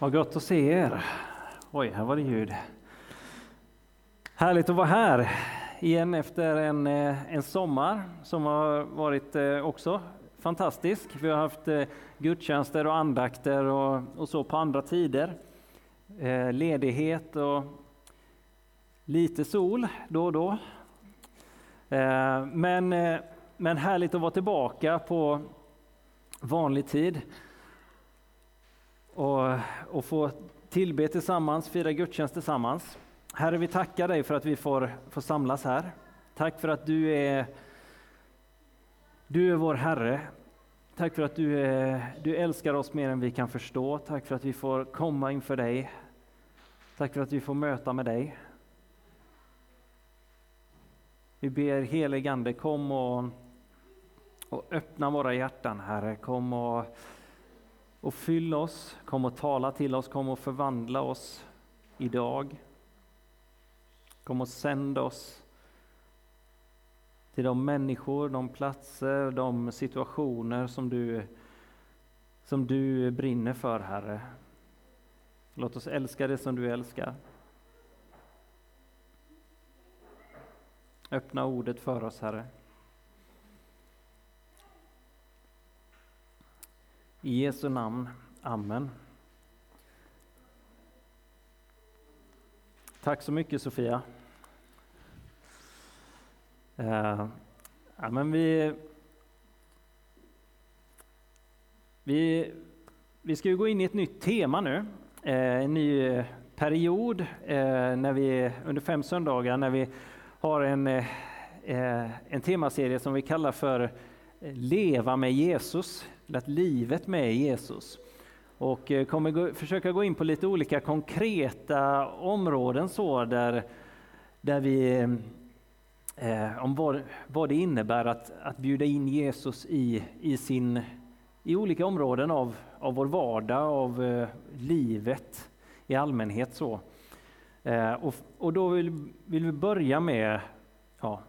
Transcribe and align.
Vad 0.00 0.12
gott 0.12 0.36
att 0.36 0.42
se 0.42 0.72
er. 0.72 1.04
Oj, 1.70 1.90
här 1.90 2.04
var 2.04 2.16
det 2.16 2.22
ljud. 2.22 2.54
Härligt 4.34 4.68
att 4.68 4.76
vara 4.76 4.86
här 4.86 5.30
igen 5.80 6.14
efter 6.14 6.56
en, 6.56 6.86
eh, 6.86 7.34
en 7.34 7.42
sommar 7.42 8.02
som 8.22 8.44
har 8.44 8.82
varit 8.82 9.36
eh, 9.36 9.66
också 9.66 10.00
fantastisk. 10.38 11.08
Vi 11.20 11.28
har 11.28 11.36
haft 11.36 11.68
eh, 11.68 11.82
gudstjänster 12.18 12.86
och 12.86 12.94
andakter 12.94 13.64
och, 13.64 14.02
och 14.16 14.28
så 14.28 14.44
på 14.44 14.56
andra 14.56 14.82
tider. 14.82 15.34
Ledighet 16.52 17.36
och 17.36 17.62
lite 19.04 19.44
sol 19.44 19.86
då 20.08 20.24
och 20.24 20.32
då. 20.32 20.58
Men, 22.52 22.88
men 23.56 23.76
härligt 23.76 24.14
att 24.14 24.20
vara 24.20 24.30
tillbaka 24.30 24.98
på 24.98 25.40
vanlig 26.40 26.86
tid 26.86 27.20
och, 29.20 29.58
och 29.90 30.04
få 30.04 30.30
tillbe 30.68 31.08
tillsammans, 31.08 31.68
fira 31.68 31.92
gudstjänst 31.92 32.34
tillsammans. 32.34 32.98
Herre, 33.34 33.58
vi 33.58 33.68
tackar 33.68 34.08
dig 34.08 34.22
för 34.22 34.34
att 34.34 34.44
vi 34.44 34.56
får, 34.56 34.96
får 35.10 35.20
samlas 35.20 35.64
här. 35.64 35.90
Tack 36.34 36.60
för 36.60 36.68
att 36.68 36.86
du 36.86 37.14
är, 37.14 37.46
du 39.26 39.52
är 39.52 39.56
vår 39.56 39.74
Herre. 39.74 40.20
Tack 40.96 41.14
för 41.14 41.22
att 41.22 41.36
du, 41.36 41.60
är, 41.60 42.14
du 42.22 42.36
älskar 42.36 42.74
oss 42.74 42.92
mer 42.92 43.08
än 43.08 43.20
vi 43.20 43.30
kan 43.30 43.48
förstå. 43.48 43.98
Tack 43.98 44.26
för 44.26 44.34
att 44.34 44.44
vi 44.44 44.52
får 44.52 44.84
komma 44.84 45.32
inför 45.32 45.56
dig. 45.56 45.90
Tack 46.96 47.14
för 47.14 47.20
att 47.20 47.32
vi 47.32 47.40
får 47.40 47.54
möta 47.54 47.92
med 47.92 48.04
dig. 48.04 48.38
Vi 51.40 51.50
ber 51.50 51.82
heligande, 51.82 52.52
kom 52.52 52.92
och, 52.92 53.24
och 54.48 54.66
öppna 54.70 55.10
våra 55.10 55.34
hjärtan, 55.34 55.80
Herre. 55.80 56.16
Kom 56.16 56.52
och 56.52 56.84
och 58.00 58.14
fyll 58.14 58.54
oss, 58.54 58.96
kom 59.04 59.24
och 59.24 59.36
tala 59.36 59.72
till 59.72 59.94
oss, 59.94 60.08
kom 60.08 60.28
och 60.28 60.38
förvandla 60.38 61.00
oss 61.02 61.44
idag. 61.98 62.60
Kom 64.24 64.40
och 64.40 64.48
sänd 64.48 64.98
oss 64.98 65.42
till 67.34 67.44
de 67.44 67.64
människor, 67.64 68.28
de 68.28 68.48
platser, 68.48 69.30
de 69.30 69.72
situationer 69.72 70.66
som 70.66 70.88
du, 70.88 71.22
som 72.44 72.66
du 72.66 73.10
brinner 73.10 73.52
för, 73.52 73.80
Herre. 73.80 74.20
Låt 75.54 75.76
oss 75.76 75.86
älska 75.86 76.26
det 76.26 76.38
som 76.38 76.56
du 76.56 76.72
älskar. 76.72 77.14
Öppna 81.10 81.44
ordet 81.44 81.80
för 81.80 82.04
oss, 82.04 82.20
Herre. 82.20 82.46
I 87.22 87.44
Jesu 87.44 87.68
namn. 87.68 88.08
Amen. 88.42 88.90
Tack 93.02 93.22
så 93.22 93.32
mycket 93.32 93.62
Sofia. 93.62 94.02
Uh, 96.78 97.26
ja, 97.96 98.10
men 98.10 98.32
vi, 98.32 98.72
vi, 102.04 102.52
vi 103.22 103.36
ska 103.36 103.48
ju 103.48 103.56
gå 103.56 103.68
in 103.68 103.80
i 103.80 103.84
ett 103.84 103.94
nytt 103.94 104.20
tema 104.20 104.60
nu, 104.60 104.76
uh, 104.76 104.84
en 105.32 105.74
ny 105.74 106.22
period 106.56 107.20
uh, 107.20 107.26
när 107.96 108.12
vi, 108.12 108.52
under 108.66 108.82
fem 108.82 109.02
söndagar 109.02 109.56
när 109.56 109.70
vi 109.70 109.88
har 110.40 110.60
en, 110.60 111.04
en 112.28 112.40
temaserie 112.40 112.98
som 112.98 113.12
vi 113.12 113.22
kallar 113.22 113.52
för 113.52 113.90
Eh, 114.42 114.54
leva 114.54 115.16
med 115.16 115.32
Jesus 115.32 116.08
att 116.34 116.48
livet 116.48 117.06
med 117.06 117.34
Jesus. 117.34 117.98
Och 118.58 118.90
eh, 118.90 119.04
kommer 119.04 119.30
gå, 119.30 119.54
försöka 119.54 119.92
gå 119.92 120.04
in 120.04 120.14
på 120.14 120.24
lite 120.24 120.46
olika 120.46 120.80
konkreta 120.80 122.08
områden 122.08 122.88
så 122.88 123.24
där, 123.24 123.62
där 124.40 124.60
vi 124.60 125.00
eh, 126.16 126.64
om 126.64 126.74
vad, 126.74 127.02
vad 127.26 127.48
det 127.48 127.54
innebär 127.54 128.04
att, 128.04 128.32
att 128.42 128.56
bjuda 128.56 128.84
in 128.84 129.08
Jesus 129.08 129.66
i, 129.66 130.04
i, 130.20 130.36
sin, 130.36 130.80
i 131.42 131.56
olika 131.56 131.86
områden 131.86 132.30
av, 132.30 132.56
av 132.78 132.94
vår 132.94 133.06
vardag, 133.06 133.62
av 133.62 134.04
eh, 134.04 134.28
livet 134.58 135.50
i 135.86 135.94
allmänhet. 135.94 136.54
så. 136.54 136.80
Eh, 137.62 137.92
och, 137.92 138.14
och 138.38 138.52
då 138.52 138.68
vill, 138.68 139.08
vill 139.26 139.44
vi 139.44 139.52
börja 139.52 140.00
med 140.00 140.40
ja, 141.00 141.22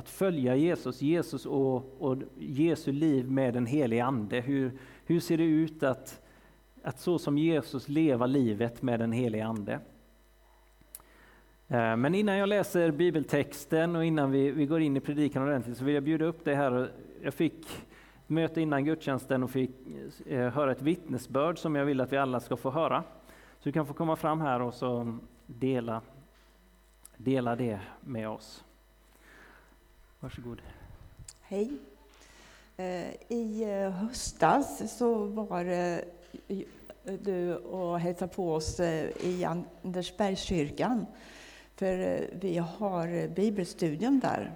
att 0.00 0.08
följa 0.08 0.56
Jesus, 0.56 1.02
Jesus 1.02 1.46
och, 1.46 2.02
och 2.02 2.16
Jesu 2.38 2.92
liv 2.92 3.30
med 3.30 3.54
den 3.54 3.66
helige 3.66 4.04
Ande. 4.04 4.40
Hur, 4.40 4.72
hur 5.04 5.20
ser 5.20 5.38
det 5.38 5.44
ut 5.44 5.82
att, 5.82 6.22
att 6.82 7.00
så 7.00 7.18
som 7.18 7.38
Jesus 7.38 7.88
leva 7.88 8.26
livet 8.26 8.82
med 8.82 9.00
den 9.00 9.12
helige 9.12 9.46
Ande? 9.46 9.80
Eh, 11.68 11.96
men 11.96 12.14
innan 12.14 12.36
jag 12.36 12.48
läser 12.48 12.90
bibeltexten 12.90 13.96
och 13.96 14.04
innan 14.04 14.30
vi, 14.30 14.50
vi 14.50 14.66
går 14.66 14.80
in 14.80 14.96
i 14.96 15.00
predikan 15.00 15.42
ordentligt 15.42 15.76
så 15.76 15.84
vill 15.84 15.94
jag 15.94 16.04
bjuda 16.04 16.24
upp 16.24 16.44
dig 16.44 16.54
här. 16.54 16.90
Jag 17.22 17.34
fick 17.34 17.66
möte 18.26 18.60
innan 18.60 18.84
gudstjänsten 18.84 19.42
och 19.42 19.50
fick 19.50 19.70
eh, 20.26 20.50
höra 20.50 20.72
ett 20.72 20.82
vittnesbörd 20.82 21.58
som 21.58 21.74
jag 21.74 21.84
vill 21.84 22.00
att 22.00 22.12
vi 22.12 22.16
alla 22.16 22.40
ska 22.40 22.56
få 22.56 22.70
höra. 22.70 23.02
Så 23.58 23.68
du 23.68 23.72
kan 23.72 23.86
få 23.86 23.94
komma 23.94 24.16
fram 24.16 24.40
här 24.40 24.62
och 24.62 24.74
så 24.74 25.18
dela, 25.46 26.02
dela 27.16 27.56
det 27.56 27.80
med 28.00 28.28
oss. 28.28 28.64
Varsågod. 30.22 30.62
Hej. 31.40 31.78
Eh, 32.76 33.14
I 33.28 33.64
eh, 33.64 33.90
höstas 33.90 34.98
så 34.98 35.24
var 35.24 35.64
eh, 35.64 35.98
du 37.20 37.56
och 37.56 38.00
hälsade 38.00 38.34
på 38.34 38.54
oss 38.54 38.80
i 39.20 39.44
Andersbergskyrkan. 39.44 41.06
För 41.74 42.26
vi 42.40 42.58
har 42.58 43.28
bibelstudium 43.28 44.20
där. 44.20 44.52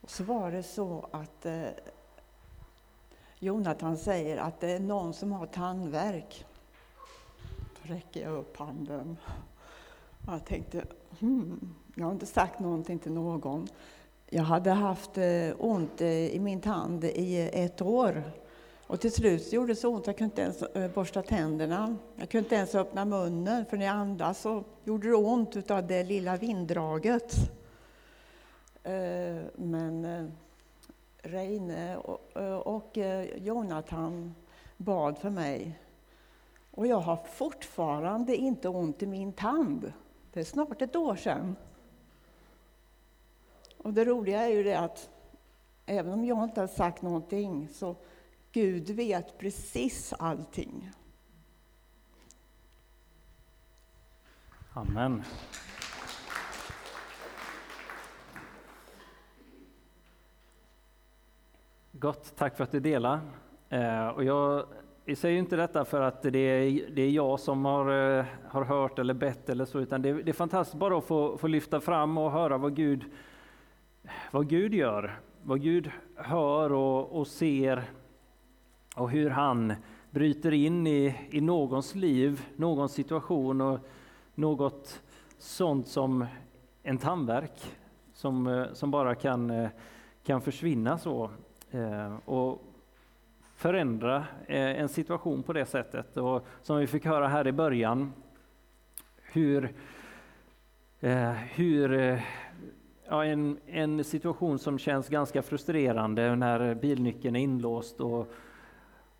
Och 0.00 0.10
så 0.10 0.24
var 0.24 0.50
det 0.50 0.62
så 0.62 1.08
att 1.10 1.46
Jonathan 3.38 3.96
säger 3.96 4.36
att 4.36 4.60
det 4.60 4.70
är 4.70 4.80
någon 4.80 5.14
som 5.14 5.32
har 5.32 5.46
tandvärk. 5.46 6.44
Då 7.48 7.94
räcker 7.94 8.22
jag 8.22 8.34
upp 8.34 8.56
handen. 8.56 9.16
Jag 10.26 10.44
tänkte, 10.44 10.84
hmm, 11.20 11.74
jag 11.98 12.04
har 12.04 12.12
inte 12.12 12.26
sagt 12.26 12.60
någonting 12.60 12.98
till 12.98 13.12
någon. 13.12 13.68
Jag 14.30 14.42
hade 14.42 14.70
haft 14.70 15.18
eh, 15.18 15.50
ont 15.58 16.00
eh, 16.00 16.08
i 16.08 16.38
min 16.40 16.60
tand 16.60 17.04
i 17.04 17.50
ett 17.52 17.82
år. 17.82 18.22
Och 18.86 19.00
till 19.00 19.12
slut 19.12 19.52
gjorde 19.52 19.72
det 19.72 19.76
så 19.76 19.94
ont, 19.94 20.06
jag 20.06 20.18
kunde 20.18 20.30
inte 20.30 20.42
ens 20.42 20.62
eh, 20.62 20.90
borsta 20.90 21.22
tänderna. 21.22 21.96
Jag 22.16 22.28
kunde 22.28 22.44
inte 22.44 22.54
ens 22.54 22.74
öppna 22.74 23.04
munnen, 23.04 23.66
för 23.66 23.76
när 23.76 23.86
jag 23.86 23.94
andades 23.94 24.40
så 24.40 24.64
gjorde 24.84 25.08
det 25.08 25.14
ont 25.14 25.70
av 25.70 25.86
det 25.86 26.04
lilla 26.04 26.36
vinddraget. 26.36 27.34
Men 29.54 30.32
Reine 31.22 31.96
och 32.64 32.98
Jonathan 33.36 34.34
bad 34.76 35.18
för 35.18 35.30
mig. 35.30 35.78
Och 36.70 36.86
jag 36.86 37.00
har 37.00 37.16
fortfarande 37.16 38.36
inte 38.36 38.68
ont 38.68 39.02
i 39.02 39.06
min 39.06 39.32
tand. 39.32 39.92
Det 40.32 40.40
är 40.40 40.44
snart 40.44 40.82
ett 40.82 40.96
år 40.96 41.16
sedan. 41.16 41.56
Och 43.88 43.94
det 43.94 44.04
roliga 44.04 44.40
är 44.40 44.48
ju 44.48 44.62
det 44.62 44.78
att 44.78 45.10
även 45.86 46.12
om 46.12 46.24
jag 46.24 46.44
inte 46.44 46.60
har 46.60 46.66
sagt 46.66 47.02
någonting 47.02 47.68
så 47.68 47.96
Gud 48.52 48.90
vet 48.90 49.38
precis 49.38 50.14
allting. 50.18 50.90
Amen. 54.72 55.22
Gott, 61.92 62.36
tack 62.36 62.56
för 62.56 62.64
att 62.64 62.72
du 62.72 62.80
delar. 62.80 63.20
Eh, 63.68 64.08
och 64.08 64.24
jag, 64.24 64.66
jag 65.04 65.18
säger 65.18 65.38
inte 65.38 65.56
detta 65.56 65.84
för 65.84 66.00
att 66.00 66.22
det 66.22 66.38
är, 66.38 66.90
det 66.90 67.02
är 67.02 67.10
jag 67.10 67.40
som 67.40 67.64
har, 67.64 68.18
eh, 68.18 68.24
har 68.48 68.64
hört 68.64 68.98
eller 68.98 69.14
bett 69.14 69.48
eller 69.48 69.64
så, 69.64 69.78
utan 69.80 70.02
det, 70.02 70.22
det 70.22 70.30
är 70.30 70.32
fantastiskt 70.32 70.78
bara 70.78 70.98
att 70.98 71.04
få, 71.04 71.38
få 71.38 71.46
lyfta 71.46 71.80
fram 71.80 72.18
och 72.18 72.32
höra 72.32 72.58
vad 72.58 72.76
Gud 72.76 73.04
vad 74.30 74.48
Gud 74.48 74.74
gör, 74.74 75.20
vad 75.42 75.62
Gud 75.62 75.90
hör 76.16 76.72
och, 76.72 77.18
och 77.18 77.26
ser 77.26 77.84
och 78.96 79.10
hur 79.10 79.30
han 79.30 79.74
bryter 80.10 80.52
in 80.52 80.86
i, 80.86 81.28
i 81.30 81.40
någons 81.40 81.94
liv, 81.94 82.46
någon 82.56 82.88
situation 82.88 83.60
och 83.60 83.78
något 84.34 85.02
sånt 85.38 85.88
som 85.88 86.26
en 86.82 86.98
tandvärk 86.98 87.76
som, 88.18 88.46
eh, 88.46 88.72
som 88.72 88.90
bara 88.90 89.14
kan, 89.14 89.50
eh, 89.50 89.70
kan 90.24 90.40
försvinna 90.40 90.98
så 90.98 91.30
eh, 91.70 92.16
och 92.24 92.64
förändra 93.54 94.24
en 94.46 94.88
situation 94.88 95.42
på 95.42 95.52
det 95.52 95.66
sättet. 95.66 96.16
Och 96.16 96.46
som 96.62 96.76
vi 96.76 96.86
fick 96.86 97.04
höra 97.04 97.28
här 97.28 97.46
i 97.46 97.52
början, 97.52 98.12
hur, 99.22 99.72
hur 101.54 102.20
ja, 103.08 103.24
en, 103.24 103.58
en 103.66 104.04
situation 104.04 104.58
som 104.58 104.78
känns 104.78 105.08
ganska 105.08 105.42
frustrerande 105.42 106.36
när 106.36 106.74
bilnyckeln 106.74 107.36
är 107.36 107.40
inlåst 107.40 108.00
och, 108.00 108.32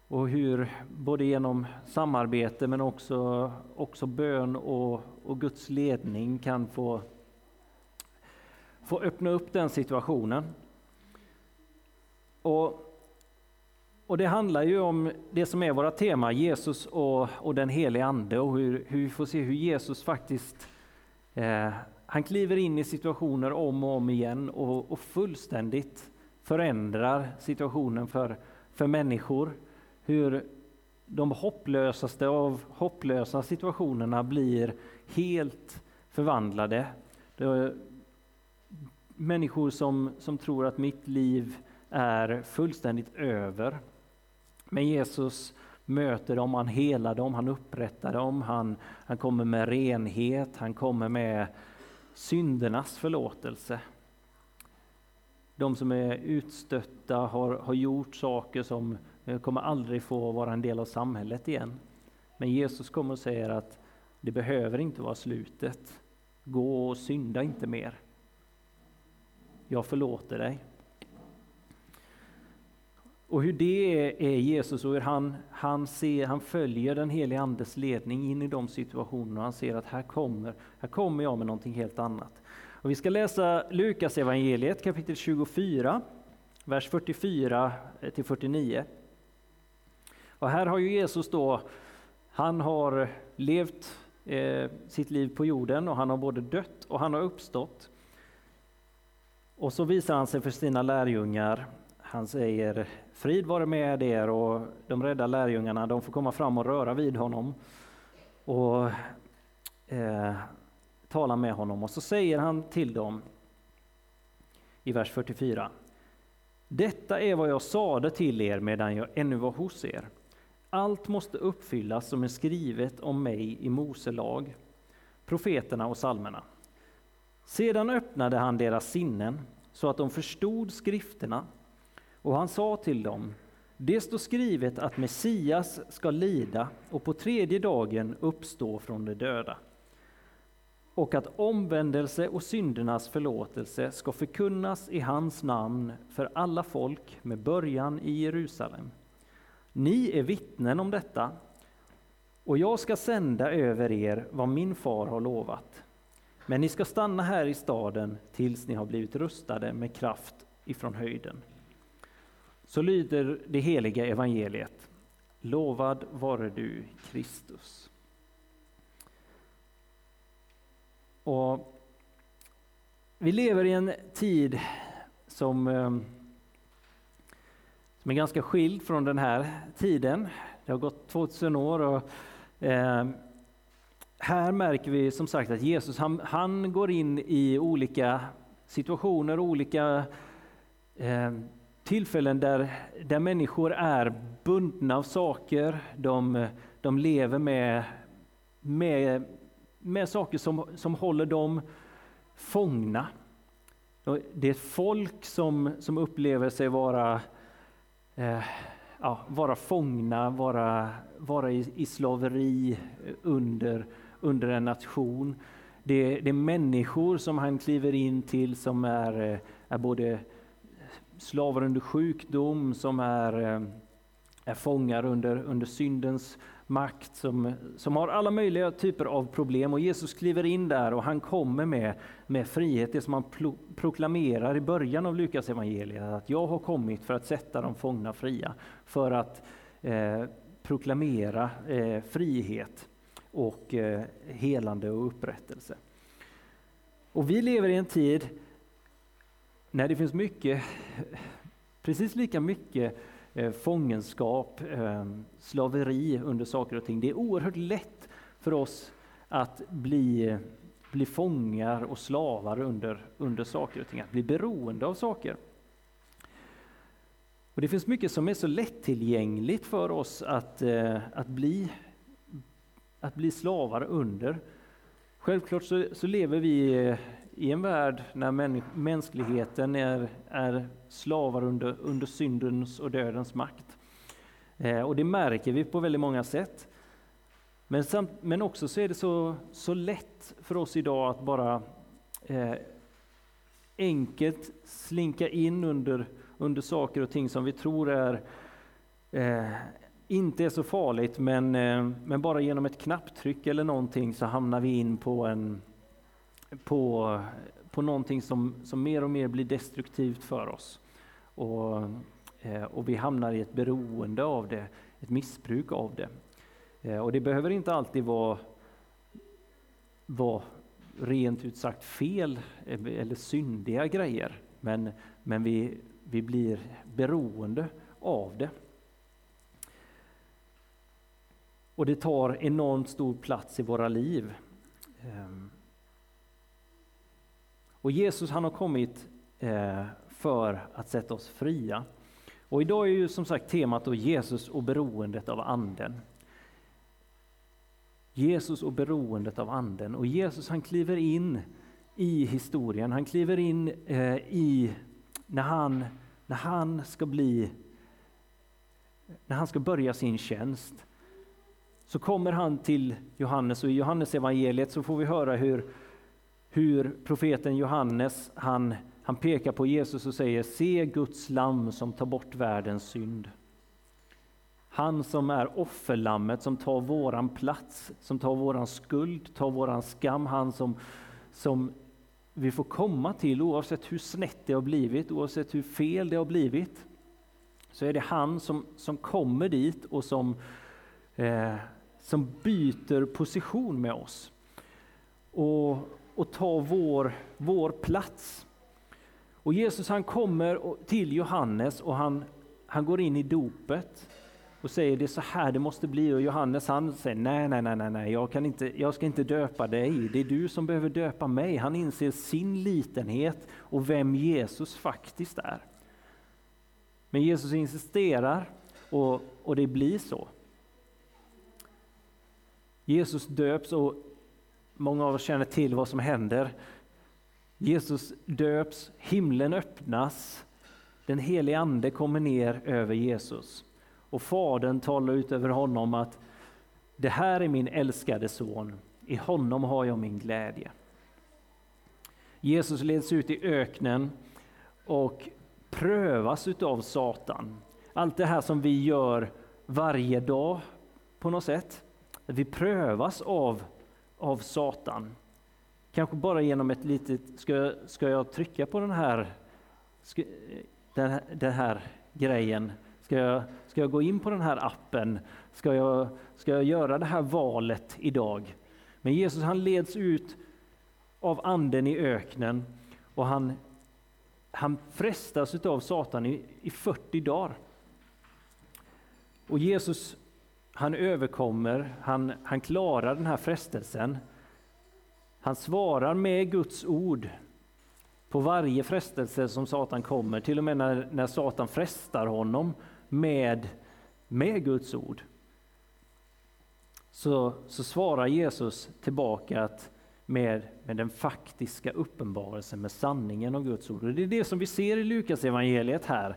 och 0.09 0.29
hur 0.29 0.73
både 0.91 1.25
genom 1.25 1.67
samarbete 1.87 2.67
men 2.67 2.81
också, 2.81 3.53
också 3.77 4.07
bön 4.07 4.57
och, 4.57 5.01
och 5.25 5.41
Guds 5.41 5.71
ledning 5.71 6.39
kan 6.39 6.67
få, 6.67 7.03
få 8.85 9.01
öppna 9.01 9.31
upp 9.31 9.53
den 9.53 9.69
situationen. 9.69 10.45
Och, 12.43 12.85
och 14.07 14.19
det 14.19 14.27
handlar 14.27 14.63
ju 14.63 14.81
om 14.81 15.11
det 15.31 15.47
som 15.47 15.63
är 15.63 15.73
våra 15.73 15.91
tema, 15.91 16.33
Jesus 16.33 16.87
och, 16.87 17.29
och 17.39 17.55
den 17.55 17.69
helige 17.69 18.05
Ande 18.05 18.39
och 18.39 18.59
hur, 18.59 18.85
hur 18.89 18.99
vi 18.99 19.11
får 19.11 19.27
se 19.27 19.41
hur 19.41 19.55
Jesus 19.55 20.03
faktiskt 20.03 20.69
eh, 21.35 21.71
han 22.11 22.23
kliver 22.23 22.57
in 22.57 22.79
i 22.79 22.85
situationer 22.85 23.53
om 23.53 23.85
och 23.85 23.97
om 23.97 24.11
igen 24.11 24.51
och, 24.51 24.93
och 24.93 24.99
fullständigt 24.99 26.11
förändrar 26.43 27.29
situationen 27.39 28.07
för, 28.07 28.37
för 28.73 28.87
människor. 28.87 29.53
Hur 30.05 30.47
de 31.07 31.31
hopplösaste 31.31 32.29
av 32.29 32.61
hopplösa 32.69 33.43
situationerna 33.43 34.23
blir 34.23 34.75
helt 35.07 35.83
förvandlade. 36.11 36.87
människor 39.09 39.71
som, 39.71 40.11
som 40.19 40.39
tror 40.39 40.67
att 40.67 40.79
mitt 40.79 41.09
liv 41.09 41.57
är 41.91 42.43
fullständigt 42.43 43.15
över. 43.15 43.79
Men 44.65 44.89
Jesus 44.89 45.55
möter 45.85 46.37
dem, 46.37 46.55
han 46.55 46.69
helar 46.69 47.15
dem, 47.15 47.35
han 47.35 47.49
upprättar 47.49 48.13
dem, 48.13 48.43
han, 48.43 48.77
han 48.83 49.17
kommer 49.17 49.45
med 49.45 49.69
renhet, 49.69 50.57
han 50.57 50.75
kommer 50.75 51.09
med 51.09 51.47
syndernas 52.19 52.99
förlåtelse. 52.99 53.81
De 55.57 55.77
som 55.77 55.93
är 55.93 56.15
utstötta 56.15 57.17
har, 57.17 57.55
har 57.55 57.75
gjort 57.75 58.15
saker 58.17 58.63
som 58.63 58.99
eh, 59.25 59.41
kommer 59.41 59.61
aldrig 59.61 60.03
få 60.03 60.33
vara 60.33 60.53
en 60.53 60.63
del 60.63 60.79
av 60.79 60.85
samhället 60.85 61.49
igen. 61.49 61.81
Men 62.39 62.53
Jesus 62.53 62.91
kommer 62.91 63.13
och 63.13 63.19
säger 63.19 63.49
att 63.49 63.79
det 64.21 64.33
behöver 64.33 64.79
inte 64.79 65.03
vara 65.03 65.15
slutet. 65.15 66.01
Gå 66.45 66.89
och 66.89 66.97
synda 66.97 67.43
inte 67.43 67.67
mer. 67.67 68.01
Jag 69.69 69.87
förlåter 69.87 70.39
dig. 70.39 70.59
Och 73.29 73.43
hur 73.43 73.53
det 73.53 74.17
är 74.19 74.37
Jesus 74.37 74.85
och 74.85 74.93
hur 74.93 75.01
han, 75.01 75.35
han, 75.51 75.87
ser, 75.87 76.27
han 76.27 76.41
följer 76.41 76.95
den 76.95 77.11
helige 77.11 77.41
Andes 77.41 77.77
ledning 77.77 78.31
in 78.31 78.43
i 78.43 78.49
de 78.49 78.69
situationerna. 78.69 79.43
Han 79.43 79.53
ser 79.53 79.75
att 79.75 79.87
här 79.87 80.03
kommer, 80.03 80.55
här 80.79 80.89
kommer 80.89 81.25
jag 81.25 81.39
med 81.39 81.47
någonting 81.47 81.73
helt 81.73 81.99
annat. 81.99 82.43
Och 82.67 82.91
vi 82.91 82.95
ska 82.95 83.11
läsa 83.11 83.65
Lukas 83.71 84.19
evangeliet 84.19 84.85
kapitel 84.85 85.17
24, 85.17 86.01
vers 86.65 86.89
44 86.89 87.73
till 88.15 88.25
49. 88.25 88.85
Och 90.29 90.51
här 90.51 90.67
har 90.67 90.79
ju 90.79 90.93
Jesus 90.93 91.31
då, 91.31 91.61
han 92.31 92.61
har 92.61 93.09
levt 93.37 93.99
eh, 94.25 94.71
sitt 94.89 95.11
liv 95.11 95.37
på 95.37 95.47
jorden 95.47 95.89
och 95.89 95.97
han 95.97 96.11
har 96.11 96.17
både 96.17 96.41
dött 96.41 96.85
och 96.89 97.01
han 97.01 97.15
har 97.15 97.21
uppstått. 97.21 97.91
Och 99.57 99.73
så 99.73 99.85
visar 99.85 100.15
han 100.15 100.27
sig 100.27 100.41
för 100.41 100.51
sina 100.51 100.83
lärjungar. 100.83 101.67
Han 102.11 102.27
säger 102.27 102.87
Frid 103.13 103.47
vare 103.47 103.67
med 103.67 104.03
er 104.03 104.31
och 104.31 104.61
de 104.87 105.03
rädda 105.03 105.27
lärjungarna 105.27 105.87
de 105.87 106.03
får 106.03 106.13
komma 106.13 106.33
fram 106.33 106.59
och 106.59 106.67
röra 106.67 106.95
vid 106.95 107.17
honom 107.17 107.55
och 108.45 108.91
eh, 109.87 110.35
tala 111.09 111.37
med 111.37 111.53
honom. 111.53 111.83
Och 111.83 111.91
så 111.91 112.01
säger 112.01 112.39
han 112.39 112.63
till 112.63 112.93
dem 112.93 113.23
i 114.85 114.93
vers 114.93 115.11
44. 115.11 115.71
Detta 116.69 117.21
är 117.21 117.35
vad 117.35 117.51
jag 117.51 117.63
sade 117.63 118.11
till 118.11 118.41
er 118.41 118.61
medan 118.61 118.97
jag 118.97 119.09
ännu 119.15 119.37
var 119.37 119.51
hos 119.51 119.85
er. 119.85 120.09
Allt 120.71 121.09
måste 121.09 121.39
uppfyllas 121.39 122.09
som 122.09 122.25
är 122.25 122.29
skrivet 122.29 123.01
om 123.01 123.23
mig 123.23 123.59
i 123.61 123.69
Mose 123.69 124.13
lag, 124.13 124.57
profeterna 125.27 125.87
och 125.87 125.97
salmerna. 125.97 126.43
Sedan 127.45 127.91
öppnade 127.91 128.39
han 128.39 128.59
deras 128.59 128.91
sinnen 128.91 129.41
så 129.73 129.89
att 129.89 129.97
de 129.97 130.11
förstod 130.11 130.73
skrifterna 130.73 131.47
och 132.23 132.37
han 132.37 132.49
sa 132.49 132.77
till 132.77 133.03
dem, 133.03 133.35
det 133.77 134.01
står 134.01 134.19
skrivet 134.19 134.79
att 134.79 134.97
Messias 134.97 135.81
ska 135.89 136.11
lida 136.11 136.69
och 136.91 137.05
på 137.05 137.13
tredje 137.13 137.59
dagen 137.59 138.17
uppstå 138.21 138.79
från 138.79 139.05
de 139.05 139.15
döda 139.15 139.57
och 140.99 141.15
att 141.15 141.33
omvändelse 141.37 142.29
och 142.29 142.43
syndernas 142.43 143.09
förlåtelse 143.09 143.93
ska 143.93 144.13
förkunnas 144.13 144.89
i 144.89 145.01
hans 145.01 145.43
namn 145.43 145.93
för 146.11 146.31
alla 146.35 146.63
folk 146.63 147.19
med 147.23 147.39
början 147.39 148.01
i 148.01 148.13
Jerusalem. 148.13 148.91
Ni 149.73 150.11
är 150.19 150.23
vittnen 150.23 150.81
om 150.81 150.91
detta 150.91 151.31
och 152.45 152.59
jag 152.59 152.81
ska 152.81 152.97
sända 152.97 153.53
över 153.53 153.93
er 153.93 154.27
vad 154.31 154.49
min 154.49 154.75
far 154.75 155.07
har 155.07 155.21
lovat. 155.21 155.83
Men 156.47 156.61
ni 156.61 156.69
ska 156.69 156.85
stanna 156.85 157.23
här 157.23 157.47
i 157.47 157.55
staden 157.55 158.19
tills 158.33 158.69
ni 158.69 158.75
har 158.75 158.87
blivit 158.87 159.17
rustade 159.17 159.73
med 159.73 159.95
kraft 159.95 160.35
ifrån 160.65 160.95
höjden. 160.95 161.43
Så 162.69 162.83
lyder 162.83 163.41
det 163.47 163.61
heliga 163.61 164.07
evangeliet. 164.07 164.91
Lovad 165.41 166.05
vare 166.13 166.49
du, 166.49 166.85
Kristus. 167.11 167.91
Och 171.25 171.83
vi 173.19 173.33
lever 173.33 173.65
i 173.65 173.73
en 173.73 173.93
tid 174.15 174.61
som, 175.27 175.69
eh, 175.69 175.91
som 178.03 178.11
är 178.11 178.15
ganska 178.15 178.43
skild 178.43 178.83
från 178.83 179.05
den 179.05 179.19
här 179.19 179.61
tiden. 179.79 180.29
Det 180.65 180.73
har 180.73 180.79
gått 180.79 181.09
2000 181.09 181.57
år 181.57 181.81
och 181.81 182.11
eh, 182.63 183.07
här 184.19 184.53
märker 184.53 184.91
vi 184.91 185.11
som 185.11 185.27
sagt 185.27 185.51
att 185.51 185.63
Jesus 185.63 185.99
han, 185.99 186.21
han 186.25 186.73
går 186.73 186.91
in 186.91 187.19
i 187.19 187.59
olika 187.59 188.21
situationer, 188.67 189.39
olika 189.39 190.05
eh, 190.97 191.33
tillfällen 191.89 192.41
där, 192.41 192.71
där 193.05 193.19
människor 193.19 193.73
är 193.73 194.15
bundna 194.45 194.97
av 194.97 195.03
saker, 195.03 195.79
de, 195.97 196.47
de 196.81 196.99
lever 196.99 197.39
med, 197.39 197.85
med, 198.61 199.25
med 199.79 200.09
saker 200.09 200.39
som, 200.39 200.65
som 200.75 200.95
håller 200.95 201.27
dem 201.27 201.61
fångna. 202.35 203.07
Det 204.35 204.47
är 204.47 204.51
ett 204.51 204.59
folk 204.59 205.25
som, 205.25 205.71
som 205.79 205.99
upplever 205.99 206.49
sig 206.49 206.69
vara, 206.69 207.21
eh, 208.15 208.43
ja, 209.01 209.27
vara 209.29 209.55
fångna, 209.57 210.31
vara, 210.31 210.89
vara 211.19 211.53
i, 211.53 211.73
i 211.77 211.87
slaveri 211.87 212.79
under, 213.23 213.87
under 214.21 214.49
en 214.49 214.65
nation. 214.65 215.37
Det, 215.83 216.21
det 216.21 216.29
är 216.29 216.33
människor 216.33 217.19
som 217.19 217.39
han 217.39 217.59
kliver 217.59 217.95
in 217.95 218.23
till 218.23 218.57
som 218.57 218.85
är, 218.85 219.33
eh, 219.33 219.39
är 219.69 219.79
både 219.79 220.19
slavar 221.19 221.63
under 221.63 221.81
sjukdom, 221.81 222.75
som 222.75 223.01
är, 223.01 223.55
eh, 223.55 223.63
är 224.45 224.55
fångar 224.55 225.05
under, 225.05 225.43
under 225.43 225.67
syndens 225.67 226.39
makt, 226.67 227.17
som, 227.17 227.53
som 227.77 227.97
har 227.97 228.09
alla 228.09 228.31
möjliga 228.31 228.71
typer 228.71 229.05
av 229.05 229.27
problem. 229.27 229.73
Och 229.73 229.81
Jesus 229.81 230.15
kliver 230.15 230.47
in 230.47 230.69
där 230.69 230.95
och 230.95 231.03
han 231.03 231.21
kommer 231.21 231.67
med, 231.67 231.95
med 232.27 232.49
frihet, 232.49 232.93
det 232.93 233.01
som 233.01 233.13
han 233.13 233.23
pro, 233.23 233.59
proklamerar 233.77 234.57
i 234.57 234.61
början 234.61 235.07
av 235.07 235.17
Lukas 235.17 235.49
evangeliet 235.49 236.03
att 236.03 236.31
jag 236.31 236.47
har 236.47 236.59
kommit 236.59 237.05
för 237.05 237.15
att 237.15 237.27
sätta 237.27 237.61
de 237.61 237.75
fångna 237.75 238.13
fria, 238.13 238.55
för 238.85 239.11
att 239.11 239.43
eh, 239.81 240.25
proklamera 240.63 241.51
eh, 241.69 242.03
frihet 242.03 242.89
och 243.31 243.75
eh, 243.75 244.03
helande 244.27 244.91
och 244.91 245.07
upprättelse. 245.07 245.75
Och 247.13 247.31
vi 247.31 247.43
lever 247.43 247.69
i 247.69 247.77
en 247.77 247.85
tid 247.85 248.29
Nej, 249.71 249.89
det 249.89 249.97
finns 249.97 250.15
mycket, 250.15 250.63
precis 251.83 252.17
lika 252.17 252.41
mycket 252.41 252.99
eh, 253.35 253.53
fångenskap, 253.53 254.61
ehm, 254.71 255.25
slaveri 255.39 256.21
under 256.25 256.45
saker 256.45 256.77
och 256.77 256.85
ting. 256.85 257.01
Det 257.01 257.09
är 257.09 257.15
oerhört 257.15 257.57
lätt 257.57 258.09
för 258.41 258.53
oss 258.53 258.93
att 259.29 259.63
bli, 259.69 260.39
bli 260.93 261.07
fångar 261.07 261.83
och 261.83 261.99
slavar 261.99 262.61
under, 262.61 263.07
under 263.19 263.45
saker 263.45 263.81
och 263.81 263.89
ting, 263.89 264.01
att 264.01 264.11
bli 264.11 264.23
beroende 264.23 264.87
av 264.87 264.95
saker. 264.95 265.37
Och 267.55 267.61
Det 267.61 267.69
finns 267.69 267.87
mycket 267.87 268.13
som 268.13 268.29
är 268.29 268.35
så 268.35 268.47
lättillgängligt 268.47 269.67
för 269.67 269.91
oss 269.91 270.23
att, 270.23 270.63
eh, 270.63 270.99
att, 271.13 271.27
bli, 271.27 271.69
att 273.01 273.15
bli 273.15 273.31
slavar 273.31 273.83
under. 273.83 274.39
Självklart 275.19 275.65
så, 275.65 275.85
så 275.93 276.07
lever 276.07 276.41
vi 276.41 276.87
eh, 276.87 276.99
i 277.39 277.53
en 277.53 277.63
värld 277.63 278.03
när 278.13 278.33
mänskligheten 278.75 279.77
är, 279.77 280.09
är 280.29 280.69
slavar 280.89 281.45
under, 281.45 281.77
under 281.81 282.07
syndens 282.07 282.81
och 282.81 282.91
dödens 282.91 283.35
makt. 283.35 283.79
Eh, 284.57 284.81
och 284.81 284.97
det 284.97 285.05
märker 285.05 285.53
vi 285.53 285.65
på 285.65 285.81
väldigt 285.81 286.01
många 286.01 286.25
sätt. 286.25 286.69
Men, 287.69 287.85
samt, 287.85 288.11
men 288.21 288.43
också 288.43 288.69
så 288.69 288.81
är 288.81 288.89
det 288.89 288.95
så, 288.95 289.35
så 289.53 289.75
lätt 289.75 290.35
för 290.43 290.57
oss 290.57 290.77
idag 290.77 291.11
att 291.11 291.23
bara 291.23 291.63
eh, 292.27 292.55
enkelt 293.79 294.51
slinka 294.65 295.29
in 295.29 295.65
under, 295.65 296.07
under 296.39 296.63
saker 296.63 297.01
och 297.01 297.11
ting 297.11 297.29
som 297.29 297.45
vi 297.45 297.53
tror 297.53 297.91
är, 297.91 298.21
eh, 299.11 299.53
inte 300.09 300.45
är 300.45 300.49
så 300.49 300.63
farligt, 300.63 301.19
men, 301.19 301.55
eh, 301.55 301.91
men 302.05 302.23
bara 302.23 302.41
genom 302.41 302.67
ett 302.67 302.79
knapptryck 302.79 303.47
eller 303.47 303.65
någonting 303.65 304.15
så 304.15 304.27
hamnar 304.27 304.61
vi 304.61 304.79
in 304.79 304.97
på, 304.97 305.27
en, 305.27 305.63
på, 306.65 307.21
på 307.71 307.83
någonting 307.83 308.23
som, 308.23 308.55
som 308.65 308.83
mer 308.83 309.05
och 309.05 309.11
mer 309.11 309.29
blir 309.29 309.45
destruktivt 309.45 310.25
för 310.25 310.49
oss. 310.49 310.81
Och, 311.35 311.83
eh, 312.41 312.63
och 312.63 312.89
vi 312.89 312.95
hamnar 312.95 313.33
i 313.33 313.41
ett 313.41 313.53
beroende 313.53 314.25
av 314.25 314.49
det, 314.49 314.67
ett 315.01 315.11
missbruk 315.11 315.73
av 315.73 315.95
det. 315.95 316.09
Eh, 316.83 316.99
och 316.99 317.13
det 317.13 317.21
behöver 317.21 317.51
inte 317.51 317.75
alltid 317.75 318.05
vara, 318.05 318.39
vara 320.07 320.43
rent 321.01 321.45
ut 321.45 321.57
sagt 321.57 321.85
fel 321.85 322.41
eller 322.69 323.15
syndiga 323.15 323.87
grejer, 323.87 324.41
men, 324.61 324.91
men 325.23 325.43
vi, 325.43 325.79
vi 326.05 326.23
blir 326.23 326.61
beroende 326.95 327.67
av 328.01 328.39
det. 328.39 328.51
Och 331.75 331.87
det 331.87 331.97
tar 331.97 332.37
enormt 332.45 332.89
stor 332.89 333.15
plats 333.15 333.61
i 333.61 333.63
våra 333.63 333.89
liv. 333.89 334.33
Ehm, 335.03 335.51
och 337.81 337.91
Jesus 337.91 338.31
han 338.31 338.45
har 338.45 338.51
kommit 338.51 339.09
eh, 339.39 339.85
för 340.09 340.69
att 340.75 340.89
sätta 340.89 341.15
oss 341.15 341.29
fria. 341.29 341.85
Och 342.49 342.63
idag 342.63 342.87
är 342.87 342.93
ju 342.93 343.09
som 343.09 343.25
sagt 343.25 343.51
temat 343.51 343.85
då 343.85 343.95
Jesus 343.95 344.49
och 344.49 344.63
beroendet 344.63 345.29
av 345.29 345.41
anden. 345.41 346.01
Jesus 348.13 348.63
och 348.63 348.73
beroendet 348.73 349.39
av 349.39 349.51
anden. 349.51 349.95
Och 349.95 350.07
Jesus 350.07 350.49
han 350.49 350.61
kliver 350.61 350.97
in 350.97 351.41
i 351.97 352.25
historien, 352.25 352.93
han 352.93 353.05
kliver 353.05 353.39
in 353.39 353.69
eh, 353.87 354.17
i 354.17 354.73
när 355.27 355.43
han, 355.43 355.85
när 356.27 356.37
han 356.37 356.85
ska 356.85 357.07
bli 357.07 357.51
när 359.27 359.37
han 359.37 359.47
ska 359.47 359.61
börja 359.61 359.95
sin 359.95 360.19
tjänst 360.19 360.87
så 361.87 361.99
kommer 361.99 362.33
han 362.33 362.59
till 362.59 362.95
Johannes 363.17 363.65
och 363.65 363.71
i 363.71 363.73
Johannes 363.73 364.15
evangeliet 364.15 364.73
så 364.73 364.83
får 364.83 364.97
vi 364.97 365.05
höra 365.05 365.37
hur, 365.37 365.65
hur 366.51 366.97
profeten 367.05 367.57
Johannes 367.57 368.31
han, 368.35 368.75
han 369.03 369.17
pekar 369.17 369.53
på 369.53 369.67
Jesus 369.67 370.07
och 370.07 370.15
säger 370.15 370.43
Se 370.43 370.87
Guds 370.87 371.31
lamm 371.31 371.73
som 371.73 371.93
tar 371.93 372.07
bort 372.07 372.35
världens 372.35 372.89
synd. 372.89 373.31
Han 374.69 375.05
som 375.05 375.31
är 375.31 375.59
offerlammet 375.59 376.43
som 376.43 376.57
tar 376.57 376.81
våran 376.81 377.29
plats, 377.29 377.93
som 378.01 378.19
tar 378.19 378.35
våran 378.35 378.67
skuld, 378.67 379.35
tar 379.35 379.51
våran 379.51 379.83
skam, 379.83 380.27
han 380.27 380.53
som, 380.53 380.77
som 381.33 381.73
vi 382.35 382.51
får 382.51 382.65
komma 382.65 383.13
till 383.13 383.43
oavsett 383.43 383.93
hur 383.93 383.99
snett 383.99 384.39
det 384.47 384.53
har 384.53 384.61
blivit, 384.61 385.11
oavsett 385.11 385.55
hur 385.55 385.63
fel 385.63 386.09
det 386.09 386.17
har 386.17 386.25
blivit. 386.25 386.85
Så 387.73 387.87
är 387.87 387.93
det 387.93 388.01
han 388.01 388.41
som, 388.41 388.67
som 388.77 388.97
kommer 388.97 389.49
dit 389.49 389.85
och 389.85 390.05
som 390.05 390.37
eh, 391.17 391.55
som 392.01 392.33
byter 392.43 393.07
position 393.07 393.81
med 393.81 393.93
oss 393.93 394.33
och, 395.31 395.79
och 396.19 396.31
ta 396.33 396.59
vår, 396.59 397.13
vår 397.37 397.71
plats. 397.71 398.47
Och 399.33 399.55
Jesus 399.55 399.89
han 399.89 400.05
kommer 400.05 400.77
till 400.87 401.13
Johannes 401.13 401.81
och 401.81 401.97
han, 401.97 402.25
han 402.67 402.85
går 402.85 403.01
in 403.01 403.17
i 403.17 403.23
dopet 403.23 404.09
och 404.61 404.71
säger 404.71 404.97
det 404.97 405.05
är 405.05 405.07
så 405.07 405.21
här 405.21 405.53
det 405.53 405.59
måste 405.59 405.89
bli. 405.89 406.13
Och 406.13 406.21
Johannes 406.21 406.69
han 406.69 406.93
säger 406.93 407.17
nej, 407.17 407.49
nej, 407.49 407.63
nej, 407.63 407.91
nej, 407.91 408.13
jag, 408.13 408.33
kan 408.33 408.47
inte, 408.47 408.81
jag 408.81 408.95
ska 408.95 409.07
inte 409.07 409.25
döpa 409.25 409.67
dig. 409.67 410.09
Det 410.13 410.21
är 410.21 410.25
du 410.25 410.49
som 410.49 410.67
behöver 410.67 410.89
döpa 410.89 411.27
mig. 411.27 411.57
Han 411.57 411.77
inser 411.77 412.11
sin 412.11 412.63
litenhet 412.63 413.47
och 413.53 413.91
vem 413.91 414.15
Jesus 414.15 414.77
faktiskt 414.77 415.39
är. 415.39 415.65
Men 417.11 417.23
Jesus 417.23 417.53
insisterar 417.53 418.51
och, 418.91 419.21
och 419.43 419.57
det 419.57 419.67
blir 419.67 419.99
så. 419.99 420.29
Jesus 422.85 423.27
döps 423.27 423.73
och 423.73 423.95
många 424.79 425.07
av 425.07 425.15
oss 425.15 425.23
känner 425.23 425.45
till 425.45 425.75
vad 425.75 425.89
som 425.89 425.99
händer. 425.99 426.55
Jesus 427.59 428.13
döps, 428.25 428.91
himlen 428.99 429.53
öppnas, 429.53 430.45
den 431.07 431.19
helige 431.19 431.59
Ande 431.59 431.91
kommer 431.91 432.21
ner 432.21 432.61
över 432.65 432.95
Jesus 432.95 433.65
och 434.11 434.23
Fadern 434.23 434.81
talar 434.81 435.15
ut 435.15 435.33
över 435.33 435.49
honom 435.49 435.95
att 435.95 436.19
det 436.97 437.09
här 437.09 437.41
är 437.41 437.49
min 437.49 437.69
älskade 437.69 438.29
son, 438.29 438.75
i 439.07 439.17
honom 439.17 439.65
har 439.65 439.85
jag 439.85 439.99
min 439.99 440.19
glädje. 440.19 440.71
Jesus 442.41 442.83
leds 442.83 443.13
ut 443.13 443.31
i 443.31 443.43
öknen 443.43 444.11
och 444.85 445.29
prövas 445.71 446.49
utav 446.49 446.81
Satan. 446.81 447.57
Allt 447.93 448.17
det 448.17 448.27
här 448.27 448.41
som 448.41 448.61
vi 448.61 448.85
gör 448.85 449.31
varje 449.67 450.21
dag 450.21 450.61
på 451.19 451.31
något 451.31 451.45
sätt. 451.45 451.83
Vi 452.27 452.45
prövas 452.45 453.21
av, 453.21 453.63
av 454.19 454.39
Satan. 454.39 455.17
Kanske 455.93 456.17
bara 456.17 456.43
genom 456.43 456.71
ett 456.71 456.85
litet, 456.85 457.21
ska 457.37 457.55
jag, 457.55 457.75
ska 457.87 458.09
jag 458.09 458.33
trycka 458.33 458.67
på 458.67 458.81
den 458.81 458.91
här, 458.91 459.33
ska, 460.03 460.23
den, 460.95 461.11
här, 461.11 461.23
den 461.33 461.53
här 461.53 461.83
grejen? 462.13 462.73
Ska 463.03 463.17
jag, 463.17 463.43
ska 463.67 463.81
jag 463.81 463.91
gå 463.91 464.03
in 464.03 464.21
på 464.21 464.31
den 464.31 464.41
här 464.41 464.67
appen? 464.67 465.19
Ska 465.53 465.75
jag, 465.75 466.09
ska 466.37 466.51
jag 466.51 466.65
göra 466.65 466.99
det 466.99 467.07
här 467.07 467.23
valet 467.23 467.97
idag? 467.99 468.57
Men 469.01 469.15
Jesus 469.15 469.43
han 469.43 469.65
leds 469.65 469.97
ut 469.97 470.37
av 471.21 471.47
anden 471.47 471.87
i 471.87 471.99
öknen 471.99 472.65
och 473.15 473.27
han, 473.27 473.53
han 474.51 474.79
frestas 474.91 475.55
av 475.55 475.81
Satan 475.81 476.27
i, 476.27 476.43
i 476.63 476.71
40 476.71 477.21
dagar. 477.21 477.59
Och 479.49 479.59
Jesus 479.59 480.17
han 480.79 480.95
överkommer, 480.95 481.95
han, 482.03 482.33
han 482.45 482.61
klarar 482.61 483.15
den 483.15 483.27
här 483.27 483.37
frestelsen. 483.37 484.19
Han 485.41 485.57
svarar 485.57 486.15
med 486.15 486.51
Guds 486.51 486.85
ord 486.85 487.29
på 488.29 488.41
varje 488.41 488.83
frestelse 488.83 489.49
som 489.49 489.67
Satan 489.67 490.03
kommer, 490.03 490.41
till 490.41 490.59
och 490.59 490.65
med 490.65 490.77
när, 490.77 491.09
när 491.13 491.27
Satan 491.27 491.69
frestar 491.69 492.27
honom 492.27 492.75
med, 493.09 493.69
med 494.29 494.65
Guds 494.65 494.95
ord. 494.95 495.23
Så, 497.11 497.53
så 497.67 497.85
svarar 497.85 498.27
Jesus 498.27 498.91
tillbaka 499.01 499.63
att 499.63 499.91
med, 500.27 500.63
med 500.85 500.97
den 500.97 501.11
faktiska 501.11 501.91
uppenbarelsen, 501.91 502.81
med 502.81 502.91
sanningen 502.91 503.55
om 503.55 503.65
Guds 503.65 503.91
ord. 503.91 504.05
Och 504.05 504.15
det 504.15 504.23
är 504.23 504.27
det 504.27 504.45
som 504.45 504.59
vi 504.59 504.67
ser 504.67 504.97
i 504.97 505.05
Lukas 505.05 505.45
evangeliet 505.45 506.07
här. 506.07 506.37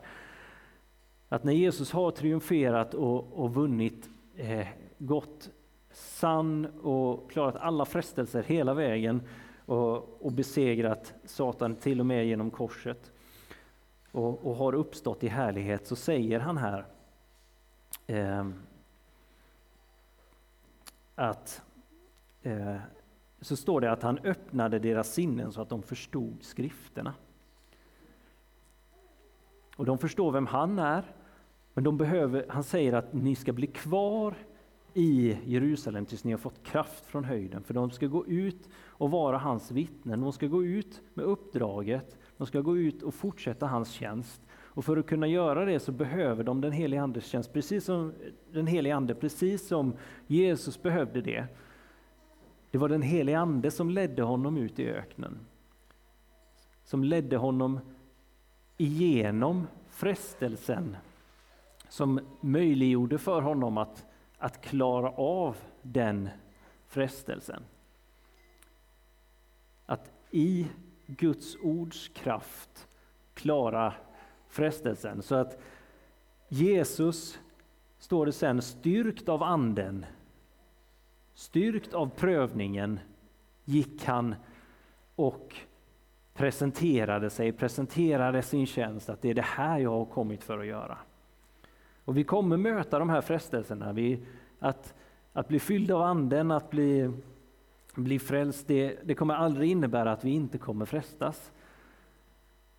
Att 1.29 1.43
när 1.43 1.53
Jesus 1.53 1.91
har 1.91 2.11
triumferat 2.11 2.93
och, 2.93 3.33
och 3.33 3.53
vunnit 3.53 4.09
eh, 4.35 4.67
gått 4.97 5.49
sann 5.91 6.65
och 6.65 7.31
klarat 7.31 7.55
alla 7.55 7.85
frestelser 7.85 8.43
hela 8.43 8.73
vägen 8.73 9.21
och, 9.65 10.25
och 10.25 10.31
besegrat 10.31 11.13
Satan 11.25 11.75
till 11.75 11.99
och 11.99 12.05
med 12.05 12.25
genom 12.25 12.51
korset 12.51 13.11
och, 14.11 14.45
och 14.45 14.55
har 14.55 14.73
uppstått 14.73 15.23
i 15.23 15.27
härlighet 15.27 15.87
så 15.87 15.95
säger 15.95 16.39
han 16.39 16.57
här 16.57 16.85
eh, 18.07 18.47
att 21.15 21.61
eh, 22.41 22.77
så 23.41 23.55
står 23.55 23.81
det 23.81 23.91
att 23.91 24.03
han 24.03 24.19
öppnade 24.23 24.79
deras 24.79 25.13
sinnen 25.13 25.51
så 25.51 25.61
att 25.61 25.69
de 25.69 25.83
förstod 25.83 26.43
skrifterna. 26.43 27.13
Och 29.75 29.85
de 29.85 29.97
förstår 29.97 30.31
vem 30.31 30.47
han 30.47 30.79
är 30.79 31.03
men 31.73 31.83
de 31.83 31.97
behöver, 31.97 32.45
han 32.49 32.63
säger 32.63 32.93
att 32.93 33.13
ni 33.13 33.35
ska 33.35 33.53
bli 33.53 33.67
kvar 33.67 34.35
i 34.93 35.37
Jerusalem 35.45 36.05
tills 36.05 36.23
ni 36.23 36.31
har 36.31 36.37
fått 36.37 36.63
kraft 36.63 37.05
från 37.05 37.23
höjden. 37.23 37.63
För 37.63 37.73
de 37.73 37.91
ska 37.91 38.07
gå 38.07 38.27
ut 38.27 38.69
och 38.75 39.11
vara 39.11 39.37
hans 39.37 39.71
vittnen. 39.71 40.21
De 40.21 40.31
ska 40.31 40.47
gå 40.47 40.63
ut 40.63 41.01
med 41.13 41.25
uppdraget. 41.25 42.17
De 42.37 42.47
ska 42.47 42.61
gå 42.61 42.77
ut 42.77 43.03
och 43.03 43.13
fortsätta 43.13 43.67
hans 43.67 43.91
tjänst. 43.91 44.41
Och 44.51 44.85
för 44.85 44.97
att 44.97 45.07
kunna 45.07 45.27
göra 45.27 45.65
det 45.65 45.79
så 45.79 45.91
behöver 45.91 46.43
de 46.43 46.61
den 46.61 46.71
helige 46.71 47.01
Andes 47.01 47.25
tjänst, 47.25 47.53
precis 47.53 47.85
som 47.85 48.13
den 48.51 48.67
helige 48.67 48.95
Ande, 48.95 49.15
precis 49.15 49.67
som 49.67 49.93
Jesus 50.27 50.81
behövde 50.81 51.21
det. 51.21 51.45
Det 52.71 52.77
var 52.77 52.89
den 52.89 53.01
helige 53.01 53.39
Ande 53.39 53.71
som 53.71 53.89
ledde 53.89 54.23
honom 54.23 54.57
ut 54.57 54.79
i 54.79 54.89
öknen. 54.89 55.39
Som 56.83 57.03
ledde 57.03 57.37
honom 57.37 57.79
igenom 58.77 59.67
frestelsen 59.89 60.95
som 61.91 62.19
möjliggjorde 62.41 63.17
för 63.17 63.41
honom 63.41 63.77
att, 63.77 64.05
att 64.37 64.61
klara 64.61 65.09
av 65.09 65.57
den 65.81 66.29
frestelsen. 66.87 67.63
Att 69.85 70.11
i 70.29 70.67
Guds 71.05 71.55
ords 71.63 72.07
kraft 72.07 72.87
klara 73.33 73.93
frestelsen. 74.47 75.21
Så 75.21 75.35
att 75.35 75.61
Jesus, 76.47 77.39
står 77.99 78.25
det 78.25 78.31
sen, 78.31 78.61
styrkt 78.61 79.29
av 79.29 79.43
anden, 79.43 80.05
styrkt 81.33 81.93
av 81.93 82.09
prövningen, 82.09 82.99
gick 83.65 84.05
han 84.05 84.35
och 85.15 85.55
presenterade 86.33 87.29
sig, 87.29 87.51
presenterade 87.51 88.41
sin 88.41 88.65
tjänst, 88.65 89.09
att 89.09 89.21
det 89.21 89.29
är 89.29 89.35
det 89.35 89.41
här 89.41 89.79
jag 89.79 89.91
har 89.91 90.05
kommit 90.05 90.43
för 90.43 90.59
att 90.59 90.65
göra. 90.65 90.97
Och 92.11 92.17
vi 92.17 92.23
kommer 92.23 92.57
möta 92.57 92.99
de 92.99 93.09
här 93.09 93.21
frestelserna. 93.21 93.93
Vi, 93.93 94.19
att, 94.59 94.93
att 95.33 95.47
bli 95.47 95.59
fylld 95.59 95.91
av 95.91 96.01
anden, 96.01 96.51
att 96.51 96.69
bli, 96.69 97.11
bli 97.95 98.19
frälst, 98.19 98.67
det, 98.67 98.97
det 99.03 99.15
kommer 99.15 99.33
aldrig 99.33 99.71
innebära 99.71 100.11
att 100.11 100.23
vi 100.23 100.29
inte 100.29 100.57
kommer 100.57 100.85
frestas. 100.85 101.51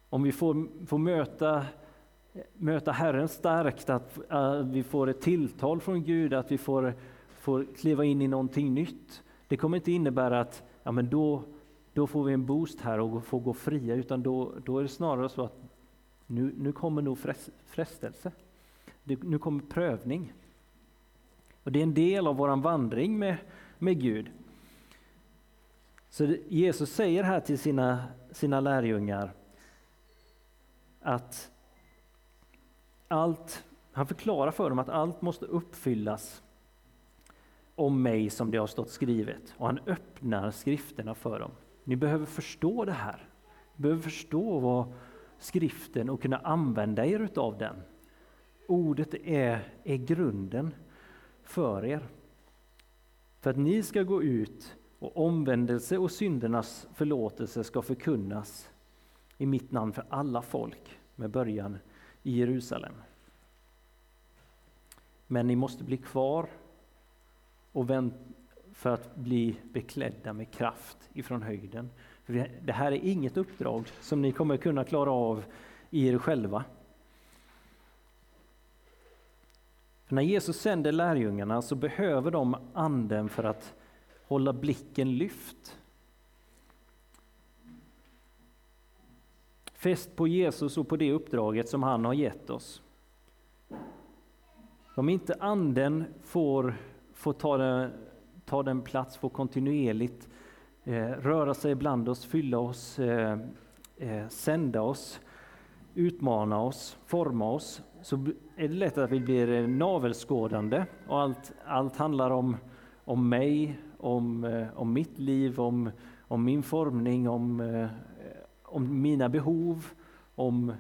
Om 0.09 0.23
vi 0.23 0.33
får, 0.33 0.87
får 0.87 0.99
möta, 0.99 1.67
möta 2.53 2.93
Herren 2.93 3.29
starkt, 3.29 3.91
att, 3.91 4.31
att 4.31 4.67
vi 4.67 4.83
får 4.83 5.09
ett 5.09 5.21
tilltal 5.21 5.81
från 5.81 6.05
Gud, 6.05 6.35
att 6.35 6.53
vi 6.53 6.59
får, 6.59 6.95
får 7.39 7.67
kliva 7.77 8.05
in 8.05 8.23
i 8.23 8.29
någonting 8.29 8.75
nytt. 8.75 9.23
Det 9.49 9.57
kommer 9.57 9.77
inte 9.77 9.93
innebära 9.93 10.41
att 10.41 10.63
ja, 10.83 10.93
men 10.93 11.11
då, 11.11 11.43
då 11.93 12.07
får 12.07 12.25
vi 12.25 12.33
en 12.33 12.47
boost 12.47 12.81
här 12.81 13.01
och 13.01 13.25
får 13.25 13.41
gå 13.41 13.53
fria, 13.53 13.95
utan 13.95 14.23
då, 14.23 14.53
då 14.65 14.79
är 14.79 14.83
det 14.83 14.89
snarare 14.89 15.29
så 15.29 15.45
att 15.45 15.57
nu, 16.27 16.55
nu 16.59 16.73
kommer 16.73 17.03
nog 17.03 17.19
frestelse. 17.67 18.33
Nu 19.05 19.39
kommer 19.39 19.63
prövning. 19.63 20.33
Och 21.63 21.73
Det 21.73 21.79
är 21.79 21.83
en 21.83 21.95
del 21.95 22.27
av 22.27 22.37
vår 22.37 22.57
vandring 22.57 23.19
med, 23.19 23.37
med 23.79 24.01
Gud. 24.01 24.31
Så 26.11 26.25
Jesus 26.49 26.91
säger 26.91 27.23
här 27.23 27.41
till 27.41 27.59
sina, 27.59 28.05
sina 28.31 28.61
lärjungar 28.61 29.33
att 31.01 31.51
allt, 33.09 33.65
han 33.93 34.07
förklarar 34.07 34.51
för 34.51 34.69
dem 34.69 34.79
att 34.79 34.89
allt 34.89 35.23
måste 35.23 35.47
uppfyllas 35.47 36.43
om 37.75 38.03
mig 38.03 38.31
som 38.31 38.51
det 38.51 38.59
har 38.59 38.67
stått 38.67 38.91
skrivet. 38.91 39.55
Och 39.57 39.67
han 39.67 39.79
öppnar 39.87 40.51
skrifterna 40.51 41.15
för 41.15 41.41
dem. 41.41 41.51
Ni 41.85 41.97
behöver 41.97 42.27
förstå 42.27 42.85
det 42.85 42.93
här. 42.93 43.29
Ni 43.77 43.83
behöver 43.83 44.03
förstå 44.03 44.59
vad 44.59 44.93
skriften 45.39 46.11
och 46.11 46.23
kunna 46.23 46.39
använda 46.39 47.07
er 47.07 47.21
utav 47.21 47.59
den. 47.59 47.77
Ordet 48.67 49.15
är, 49.15 49.75
är 49.85 49.97
grunden 49.97 50.75
för 51.43 51.85
er. 51.85 52.09
För 53.41 53.51
att 53.51 53.57
ni 53.57 53.83
ska 53.83 54.03
gå 54.03 54.23
ut 54.23 54.77
och 54.99 55.27
omvändelse 55.27 55.99
och 55.99 56.11
syndernas 56.11 56.87
förlåtelse 56.95 57.65
ska 57.65 57.83
förkunnas 57.83 58.69
i 59.39 59.47
mitt 59.47 59.73
namn 59.73 59.93
för 59.93 60.05
alla 60.09 60.43
folk 60.43 60.99
med 61.17 61.31
början 61.31 61.79
i 62.23 62.39
Jerusalem. 62.39 62.95
Men 65.27 65.47
ni 65.47 65.57
måste 65.57 65.85
bli 65.85 65.97
kvar 65.97 66.49
och 67.73 67.87
för 68.73 68.91
att 68.91 69.17
bli 69.17 69.57
beklädda 69.73 70.33
med 70.33 70.51
kraft 70.51 71.11
ifrån 71.13 71.43
höjden. 71.43 71.91
För 72.25 72.51
det 72.63 72.73
här 72.73 72.93
är 72.93 73.05
inget 73.05 73.37
uppdrag 73.37 73.89
som 74.01 74.23
ni 74.23 74.33
kommer 74.33 74.57
kunna 74.57 74.85
klara 74.85 75.11
av 75.11 75.45
i 75.91 76.09
er 76.09 76.19
själva. 76.19 76.65
För 80.13 80.17
när 80.17 80.23
Jesus 80.23 80.61
sänder 80.61 80.93
lärjungarna 80.93 81.63
så 81.63 81.75
behöver 81.75 82.31
de 82.31 82.57
anden 82.75 83.29
för 83.29 83.45
att 83.45 83.75
hålla 84.27 84.53
blicken 84.53 85.17
lyft. 85.17 85.79
Fäst 89.75 90.17
på 90.17 90.29
Jesus 90.29 90.79
och 90.79 90.89
på 90.89 90.97
det 90.97 91.13
uppdraget 91.13 91.69
som 91.69 91.83
han 91.83 92.05
har 92.05 92.15
gett 92.15 92.51
oss. 92.51 92.83
Om 94.95 95.09
inte 95.09 95.35
anden 95.41 96.05
får, 96.23 96.75
får 97.13 97.33
ta, 97.33 97.57
den, 97.57 97.91
ta 98.45 98.63
den 98.63 98.83
plats, 98.83 99.17
får 99.17 99.29
kontinuerligt 99.29 100.29
eh, 100.85 101.11
röra 101.11 101.55
sig 101.55 101.75
bland 101.75 102.09
oss, 102.09 102.25
fylla 102.25 102.59
oss, 102.59 102.99
eh, 102.99 103.39
eh, 103.97 104.29
sända 104.29 104.83
oss, 104.83 105.21
utmana 105.95 106.61
oss, 106.61 106.99
forma 107.07 107.51
oss, 107.51 107.83
så 108.03 108.17
är 108.57 108.69
det 108.69 108.75
lätt 108.75 108.99
att 108.99 109.11
vi 109.11 109.21
blir 109.21 109.51
eh, 109.51 109.69
navelskådande 109.69 110.85
och 111.07 111.21
allt, 111.21 111.53
allt 111.65 111.97
handlar 111.97 112.31
om, 112.31 112.57
om 113.05 113.29
mig, 113.29 113.79
om, 113.99 114.45
eh, 114.45 114.67
om 114.77 114.93
mitt 114.93 115.19
liv, 115.19 115.61
om, 115.61 115.91
om 116.21 116.45
min 116.45 116.63
formning, 116.63 117.29
om, 117.29 117.61
eh, 117.61 117.89
om 118.63 119.03
mina 119.03 119.29
behov, 119.29 119.87
om 120.35 120.73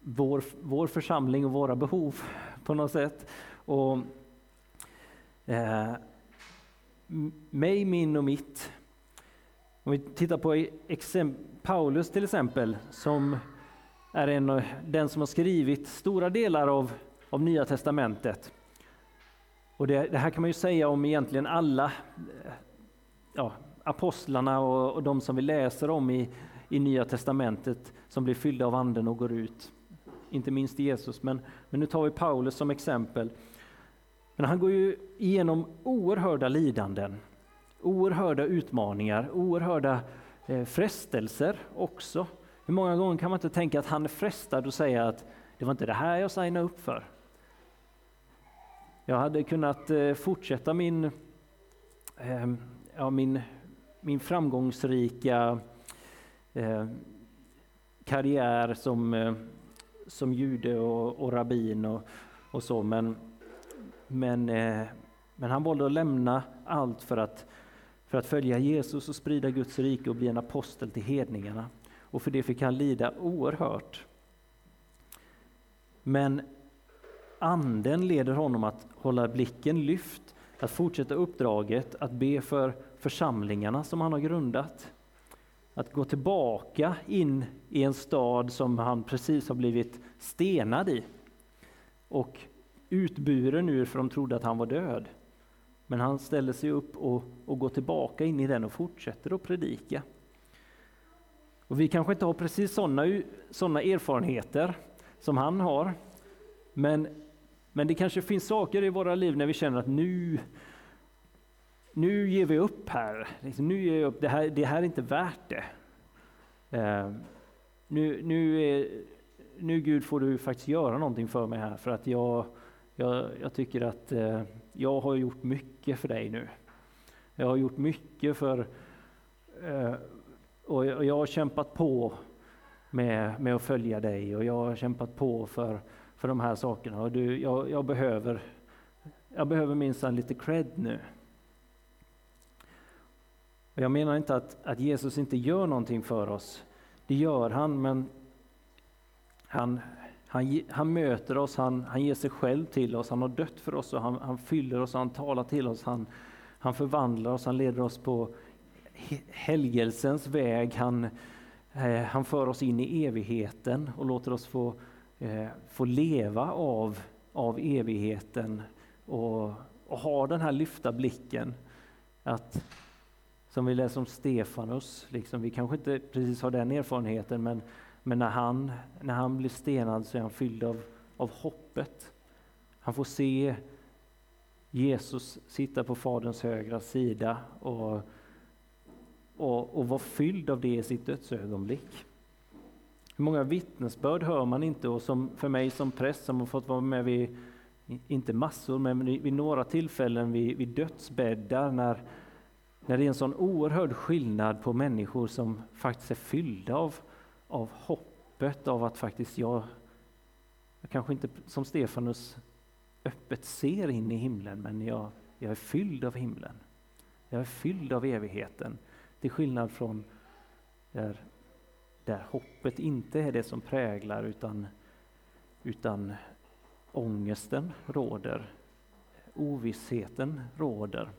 vår, 0.00 0.42
vår 0.62 0.86
församling 0.86 1.46
och 1.46 1.52
våra 1.52 1.76
behov 1.76 2.22
på 2.64 2.74
något 2.74 2.90
sätt. 2.90 3.26
Och, 3.52 3.98
eh, 5.46 5.92
mig, 7.50 7.84
min 7.84 8.16
och 8.16 8.24
mitt. 8.24 8.72
Om 9.82 9.92
vi 9.92 9.98
tittar 9.98 10.38
på 10.38 10.66
Paulus 11.62 12.10
till 12.10 12.24
exempel, 12.24 12.76
som 12.90 13.36
är 14.12 14.28
en, 14.28 14.62
den 14.86 15.08
som 15.08 15.20
har 15.20 15.26
skrivit 15.26 15.88
stora 15.88 16.30
delar 16.30 16.68
av, 16.68 16.92
av 17.30 17.40
Nya 17.40 17.64
Testamentet. 17.64 18.52
Och 19.76 19.86
det, 19.86 20.08
det, 20.10 20.18
här 20.18 20.30
kan 20.30 20.40
man 20.40 20.48
ju 20.48 20.54
säga 20.54 20.88
om 20.88 21.04
egentligen 21.04 21.46
alla 21.46 21.92
ja, 23.34 23.52
apostlarna 23.84 24.60
och, 24.60 24.92
och 24.92 25.02
de 25.02 25.20
som 25.20 25.36
vi 25.36 25.42
läser 25.42 25.90
om 25.90 26.10
i, 26.10 26.28
i 26.68 26.78
Nya 26.78 27.04
Testamentet 27.04 27.92
som 28.08 28.24
blir 28.24 28.34
fyllda 28.34 28.66
av 28.66 28.74
Anden 28.74 29.08
och 29.08 29.16
går 29.16 29.32
ut. 29.32 29.72
Inte 30.30 30.50
minst 30.50 30.78
Jesus, 30.78 31.22
men, 31.22 31.40
men 31.70 31.80
nu 31.80 31.86
tar 31.86 32.02
vi 32.02 32.10
Paulus 32.10 32.54
som 32.54 32.70
exempel. 32.70 33.30
Men 34.36 34.46
han 34.48 34.58
går 34.58 34.70
ju 34.70 34.96
igenom 35.18 35.66
oerhörda 35.82 36.48
lidanden, 36.48 37.16
oerhörda 37.80 38.44
utmaningar, 38.44 39.30
oerhörda 39.32 40.00
eh, 40.46 40.64
frestelser 40.64 41.56
också. 41.76 42.26
Hur 42.70 42.74
många 42.74 42.96
gånger 42.96 43.18
kan 43.18 43.30
man 43.30 43.36
inte 43.36 43.48
tänka 43.48 43.78
att 43.78 43.86
han 43.86 44.04
är 44.04 44.08
frestad 44.08 44.66
och 44.66 44.74
säga 44.74 45.08
att 45.08 45.24
det 45.58 45.64
var 45.64 45.70
inte 45.70 45.86
det 45.86 45.92
här 45.92 46.16
jag 46.16 46.30
signade 46.30 46.66
upp 46.66 46.80
för. 46.80 47.04
Jag 49.04 49.18
hade 49.18 49.42
kunnat 49.42 49.90
eh, 49.90 50.14
fortsätta 50.14 50.74
min, 50.74 51.10
ehm, 52.16 52.58
ja, 52.96 53.10
min, 53.10 53.40
min 54.00 54.20
framgångsrika 54.20 55.58
eh, 56.52 56.86
karriär 58.04 58.74
som, 58.74 59.14
eh, 59.14 59.32
som 60.06 60.32
jude 60.32 60.78
och, 60.78 61.24
och 61.24 61.32
rabbin 61.32 61.84
och, 61.84 62.02
och 62.50 62.62
så, 62.62 62.82
men, 62.82 63.16
men, 64.06 64.44
men 65.34 65.50
han 65.50 65.62
valde 65.62 65.86
att 65.86 65.92
lämna 65.92 66.42
allt 66.64 67.02
för 67.02 67.16
att, 67.16 67.46
för 68.06 68.18
att 68.18 68.26
följa 68.26 68.58
Jesus 68.58 69.08
och 69.08 69.16
sprida 69.16 69.50
Guds 69.50 69.78
rike 69.78 70.10
och 70.10 70.16
bli 70.16 70.28
en 70.28 70.38
apostel 70.38 70.90
till 70.90 71.02
hedningarna 71.02 71.66
och 72.10 72.22
för 72.22 72.30
det 72.30 72.42
fick 72.42 72.62
han 72.62 72.78
lida 72.78 73.12
oerhört. 73.18 74.06
Men 76.02 76.42
anden 77.38 78.08
leder 78.08 78.32
honom 78.32 78.64
att 78.64 78.86
hålla 78.94 79.28
blicken 79.28 79.86
lyft, 79.86 80.34
att 80.60 80.70
fortsätta 80.70 81.14
uppdraget, 81.14 81.94
att 81.94 82.12
be 82.12 82.40
för 82.40 82.74
församlingarna 82.98 83.84
som 83.84 84.00
han 84.00 84.12
har 84.12 84.20
grundat. 84.20 84.92
Att 85.74 85.92
gå 85.92 86.04
tillbaka 86.04 86.96
in 87.06 87.44
i 87.68 87.82
en 87.82 87.94
stad 87.94 88.52
som 88.52 88.78
han 88.78 89.02
precis 89.02 89.48
har 89.48 89.54
blivit 89.54 90.00
stenad 90.18 90.88
i 90.88 91.04
och 92.08 92.40
utburen 92.88 93.68
ur 93.68 93.84
för 93.84 93.98
de 93.98 94.08
trodde 94.10 94.36
att 94.36 94.44
han 94.44 94.58
var 94.58 94.66
död. 94.66 95.08
Men 95.86 96.00
han 96.00 96.18
ställer 96.18 96.52
sig 96.52 96.70
upp 96.70 96.96
och, 96.96 97.24
och 97.46 97.58
går 97.58 97.68
tillbaka 97.68 98.24
in 98.24 98.40
i 98.40 98.46
den 98.46 98.64
och 98.64 98.72
fortsätter 98.72 99.34
att 99.34 99.42
predika. 99.42 100.02
Och 101.70 101.80
vi 101.80 101.88
kanske 101.88 102.12
inte 102.12 102.24
har 102.24 102.32
precis 102.32 102.74
sådana 102.74 103.22
såna 103.50 103.82
erfarenheter 103.82 104.74
som 105.20 105.36
han 105.36 105.60
har. 105.60 105.94
Men, 106.72 107.08
men 107.72 107.86
det 107.86 107.94
kanske 107.94 108.22
finns 108.22 108.46
saker 108.46 108.84
i 108.84 108.88
våra 108.88 109.14
liv 109.14 109.36
när 109.36 109.46
vi 109.46 109.52
känner 109.52 109.78
att 109.78 109.86
nu, 109.86 110.38
nu 111.92 112.30
ger 112.30 112.46
vi 112.46 112.58
upp 112.58 112.88
här. 112.88 113.28
Liksom, 113.40 113.68
nu 113.68 113.82
ger 113.82 114.04
upp. 114.04 114.20
Det, 114.20 114.28
här, 114.28 114.48
det 114.48 114.64
här 114.64 114.78
är 114.78 114.82
inte 114.82 115.02
värt 115.02 115.48
det. 115.48 115.64
Uh, 116.78 117.12
nu, 117.88 118.22
nu, 118.22 118.62
är, 118.62 118.88
nu 119.58 119.80
Gud 119.80 120.04
får 120.04 120.20
du 120.20 120.38
faktiskt 120.38 120.68
göra 120.68 120.98
någonting 120.98 121.28
för 121.28 121.46
mig 121.46 121.58
här 121.58 121.76
för 121.76 121.90
att 121.90 122.06
jag, 122.06 122.46
jag, 122.94 123.30
jag 123.40 123.54
tycker 123.54 123.80
att 123.80 124.12
uh, 124.12 124.42
jag 124.72 125.00
har 125.00 125.14
gjort 125.14 125.42
mycket 125.42 125.98
för 125.98 126.08
dig 126.08 126.28
nu. 126.28 126.48
Jag 127.34 127.46
har 127.46 127.56
gjort 127.56 127.76
mycket 127.76 128.36
för, 128.36 128.58
uh, 129.64 129.94
och 130.70 131.04
jag 131.04 131.16
har 131.16 131.26
kämpat 131.26 131.74
på 131.74 132.12
med, 132.90 133.40
med 133.40 133.54
att 133.54 133.62
följa 133.62 134.00
dig 134.00 134.36
och 134.36 134.44
jag 134.44 134.64
har 134.64 134.76
kämpat 134.76 135.16
på 135.16 135.46
för, 135.46 135.80
för 136.16 136.28
de 136.28 136.40
här 136.40 136.54
sakerna. 136.54 137.02
Och 137.02 137.12
du, 137.12 137.40
jag, 137.40 137.70
jag 137.70 137.84
behöver, 137.84 138.42
jag 139.28 139.46
behöver 139.46 139.74
minsann 139.74 140.16
lite 140.16 140.34
cred 140.34 140.66
nu. 140.74 140.98
Och 143.74 143.82
jag 143.82 143.90
menar 143.90 144.16
inte 144.16 144.36
att, 144.36 144.66
att 144.66 144.80
Jesus 144.80 145.18
inte 145.18 145.36
gör 145.36 145.66
någonting 145.66 146.02
för 146.02 146.28
oss. 146.28 146.64
Det 147.06 147.14
gör 147.14 147.50
han, 147.50 147.82
men 147.82 148.08
han, 149.46 149.80
han, 150.26 150.60
han 150.70 150.92
möter 150.92 151.38
oss, 151.38 151.56
han, 151.56 151.84
han 151.84 152.04
ger 152.04 152.14
sig 152.14 152.30
själv 152.30 152.64
till 152.64 152.96
oss, 152.96 153.10
han 153.10 153.22
har 153.22 153.28
dött 153.28 153.60
för 153.60 153.74
oss 153.74 153.92
och 153.92 154.02
han, 154.02 154.18
han 154.22 154.38
fyller 154.38 154.80
oss, 154.80 154.94
han 154.94 155.10
talar 155.10 155.44
till 155.44 155.68
oss, 155.68 155.82
han, 155.82 156.06
han 156.58 156.74
förvandlar 156.74 157.30
oss, 157.30 157.46
han 157.46 157.56
leder 157.56 157.82
oss 157.82 157.98
på 157.98 158.34
helgelsens 159.30 160.26
väg. 160.26 160.74
Han, 160.74 161.04
eh, 161.72 162.02
han 162.02 162.24
för 162.24 162.48
oss 162.48 162.62
in 162.62 162.80
i 162.80 163.04
evigheten 163.04 163.90
och 163.96 164.06
låter 164.06 164.32
oss 164.32 164.46
få, 164.46 164.74
eh, 165.18 165.46
få 165.68 165.84
leva 165.84 166.52
av, 166.52 166.98
av 167.32 167.58
evigheten 167.58 168.62
och, 169.06 169.52
och 169.86 169.98
ha 169.98 170.26
den 170.26 170.40
här 170.40 170.52
lyfta 170.52 170.92
blicken. 170.92 171.54
Att, 172.22 172.64
som 173.48 173.66
vi 173.66 173.74
läser 173.74 174.00
om 174.00 174.06
Stefanus, 174.06 175.06
liksom, 175.08 175.42
vi 175.42 175.50
kanske 175.50 175.76
inte 175.76 175.98
precis 175.98 176.42
har 176.42 176.50
den 176.50 176.72
erfarenheten 176.72 177.42
men, 177.42 177.62
men 178.02 178.18
när, 178.18 178.30
han, 178.30 178.72
när 179.00 179.14
han 179.14 179.36
blir 179.36 179.48
stenad 179.48 180.06
så 180.06 180.18
är 180.18 180.22
han 180.22 180.30
fylld 180.30 180.64
av, 180.64 180.82
av 181.16 181.30
hoppet. 181.30 182.12
Han 182.80 182.94
får 182.94 183.04
se 183.04 183.54
Jesus 184.70 185.38
sitta 185.46 185.84
på 185.84 185.94
Faderns 185.94 186.42
högra 186.42 186.80
sida 186.80 187.36
och, 187.60 188.00
och, 189.40 189.78
och 189.78 189.88
vara 189.88 189.98
fylld 189.98 190.50
av 190.50 190.60
det 190.60 190.74
i 190.74 190.82
sitt 190.82 191.06
dödsögonblick. 191.06 192.06
Hur 193.16 193.24
många 193.24 193.42
vittnesbörd 193.42 194.22
hör 194.22 194.44
man 194.44 194.62
inte? 194.62 194.88
Och 194.88 195.02
som 195.02 195.30
för 195.36 195.48
mig 195.48 195.70
som 195.70 195.90
präst 195.90 196.24
som 196.24 196.40
har 196.40 196.46
fått 196.46 196.68
vara 196.68 196.80
med 196.80 197.04
vid, 197.04 197.36
inte 198.08 198.32
massor, 198.32 198.78
men 198.78 199.04
vid 199.04 199.32
några 199.32 199.64
tillfällen 199.64 200.32
vid, 200.32 200.56
vid 200.56 200.68
dödsbäddar 200.68 201.70
när, 201.70 202.02
när 202.86 202.98
det 202.98 203.04
är 203.04 203.08
en 203.08 203.14
sån 203.14 203.34
oerhörd 203.34 203.92
skillnad 203.92 204.62
på 204.62 204.72
människor 204.72 205.26
som 205.26 205.62
faktiskt 205.74 206.10
är 206.10 206.14
fyllda 206.14 206.76
av, 206.76 206.94
av 207.48 207.70
hoppet 207.72 208.68
av 208.68 208.84
att 208.84 208.96
faktiskt 208.96 209.38
jag, 209.38 209.62
jag 210.80 210.90
kanske 210.90 211.12
inte 211.12 211.28
som 211.46 211.64
Stefanus 211.64 212.36
öppet 213.04 213.44
ser 213.44 213.88
in 213.88 214.12
i 214.12 214.16
himlen, 214.16 214.60
men 214.62 214.80
jag, 214.80 215.10
jag 215.38 215.50
är 215.50 215.54
fylld 215.54 216.04
av 216.04 216.14
himlen. 216.14 216.54
Jag 217.28 217.40
är 217.40 217.44
fylld 217.44 217.92
av 217.92 218.04
evigheten. 218.04 218.78
Till 219.20 219.30
skillnad 219.30 219.70
från 219.70 220.04
där, 220.92 221.24
där 222.04 222.26
hoppet 222.30 222.78
inte 222.78 223.20
är 223.20 223.32
det 223.32 223.42
som 223.42 223.60
präglar 223.60 224.24
utan, 224.24 224.66
utan 225.62 226.14
ångesten 226.92 227.72
råder, 227.86 228.54
ovissheten 229.34 230.40
råder. 230.56 231.10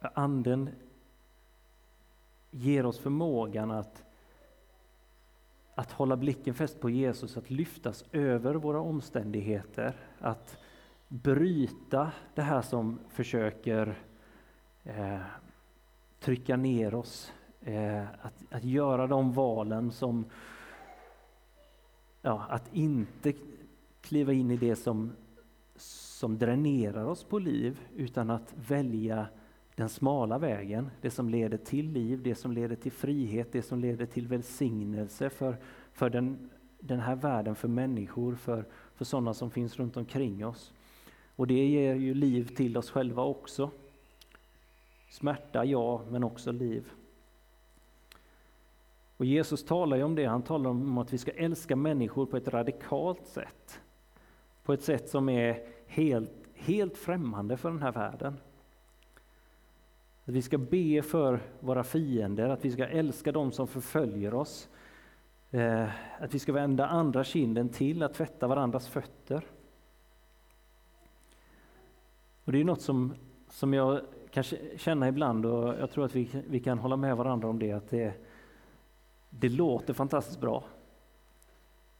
Anden 0.00 0.70
ger 2.50 2.86
oss 2.86 2.98
förmågan 2.98 3.70
att 3.70 4.04
att 5.74 5.92
hålla 5.92 6.16
blicken 6.16 6.54
fäst 6.54 6.80
på 6.80 6.90
Jesus, 6.90 7.36
att 7.36 7.50
lyftas 7.50 8.04
över 8.12 8.54
våra 8.54 8.80
omständigheter, 8.80 9.96
att 10.18 10.58
bryta 11.12 12.12
det 12.34 12.42
här 12.42 12.62
som 12.62 12.98
försöker 13.08 13.98
eh, 14.84 15.20
trycka 16.20 16.56
ner 16.56 16.94
oss, 16.94 17.32
eh, 17.60 18.02
att, 18.02 18.34
att 18.50 18.64
göra 18.64 19.06
de 19.06 19.32
valen 19.32 19.90
som, 19.92 20.24
ja, 22.22 22.46
att 22.48 22.74
inte 22.74 23.32
kliva 24.00 24.32
in 24.32 24.50
i 24.50 24.56
det 24.56 24.76
som, 24.76 25.12
som 25.76 26.38
dränerar 26.38 27.04
oss 27.04 27.24
på 27.24 27.38
liv, 27.38 27.80
utan 27.96 28.30
att 28.30 28.54
välja 28.68 29.26
den 29.76 29.88
smala 29.88 30.38
vägen, 30.38 30.90
det 31.00 31.10
som 31.10 31.28
leder 31.28 31.58
till 31.58 31.88
liv, 31.90 32.22
det 32.22 32.34
som 32.34 32.52
leder 32.52 32.76
till 32.76 32.92
frihet, 32.92 33.52
det 33.52 33.62
som 33.62 33.80
leder 33.80 34.06
till 34.06 34.28
välsignelse 34.28 35.30
för, 35.30 35.56
för 35.92 36.10
den, 36.10 36.50
den 36.80 37.00
här 37.00 37.16
världen, 37.16 37.54
för 37.54 37.68
människor, 37.68 38.34
för, 38.34 38.64
för 38.94 39.04
sådana 39.04 39.34
som 39.34 39.50
finns 39.50 39.78
runt 39.78 39.96
omkring 39.96 40.46
oss. 40.46 40.72
Och 41.36 41.46
det 41.46 41.66
ger 41.66 41.94
ju 41.94 42.14
liv 42.14 42.56
till 42.56 42.76
oss 42.76 42.90
själva 42.90 43.22
också. 43.22 43.70
Smärta, 45.10 45.64
ja, 45.64 46.02
men 46.10 46.24
också 46.24 46.52
liv. 46.52 46.90
Och 49.16 49.24
Jesus 49.24 49.64
talar 49.64 49.96
ju 49.96 50.02
om 50.02 50.14
det, 50.14 50.24
han 50.24 50.42
talar 50.42 50.70
om 50.70 50.98
att 50.98 51.12
vi 51.12 51.18
ska 51.18 51.30
älska 51.30 51.76
människor 51.76 52.26
på 52.26 52.36
ett 52.36 52.48
radikalt 52.48 53.26
sätt. 53.26 53.80
På 54.64 54.72
ett 54.72 54.82
sätt 54.82 55.08
som 55.08 55.28
är 55.28 55.66
helt, 55.86 56.32
helt 56.54 56.96
främmande 56.96 57.56
för 57.56 57.70
den 57.70 57.82
här 57.82 57.92
världen. 57.92 58.36
Att 60.24 60.34
vi 60.34 60.42
ska 60.42 60.58
be 60.58 61.02
för 61.02 61.40
våra 61.60 61.84
fiender, 61.84 62.48
att 62.48 62.64
vi 62.64 62.70
ska 62.70 62.86
älska 62.86 63.32
dem 63.32 63.52
som 63.52 63.66
förföljer 63.66 64.34
oss. 64.34 64.68
Eh, 65.50 65.88
att 66.20 66.34
vi 66.34 66.38
ska 66.38 66.52
vända 66.52 66.86
andra 66.86 67.24
kinden 67.24 67.68
till, 67.68 68.02
att 68.02 68.14
tvätta 68.14 68.46
varandras 68.46 68.88
fötter. 68.88 69.44
Och 72.44 72.52
Det 72.52 72.60
är 72.60 72.64
något 72.64 72.80
som, 72.80 73.14
som 73.48 73.74
jag 73.74 74.00
kan 74.30 74.44
känna 74.76 75.08
ibland 75.08 75.46
och 75.46 75.68
jag 75.68 75.90
tror 75.90 76.04
att 76.04 76.14
vi, 76.14 76.42
vi 76.48 76.60
kan 76.60 76.78
hålla 76.78 76.96
med 76.96 77.16
varandra 77.16 77.48
om 77.48 77.58
det, 77.58 77.72
att 77.72 77.90
det, 77.90 78.14
det 79.30 79.48
låter 79.48 79.94
fantastiskt 79.94 80.40
bra. 80.40 80.64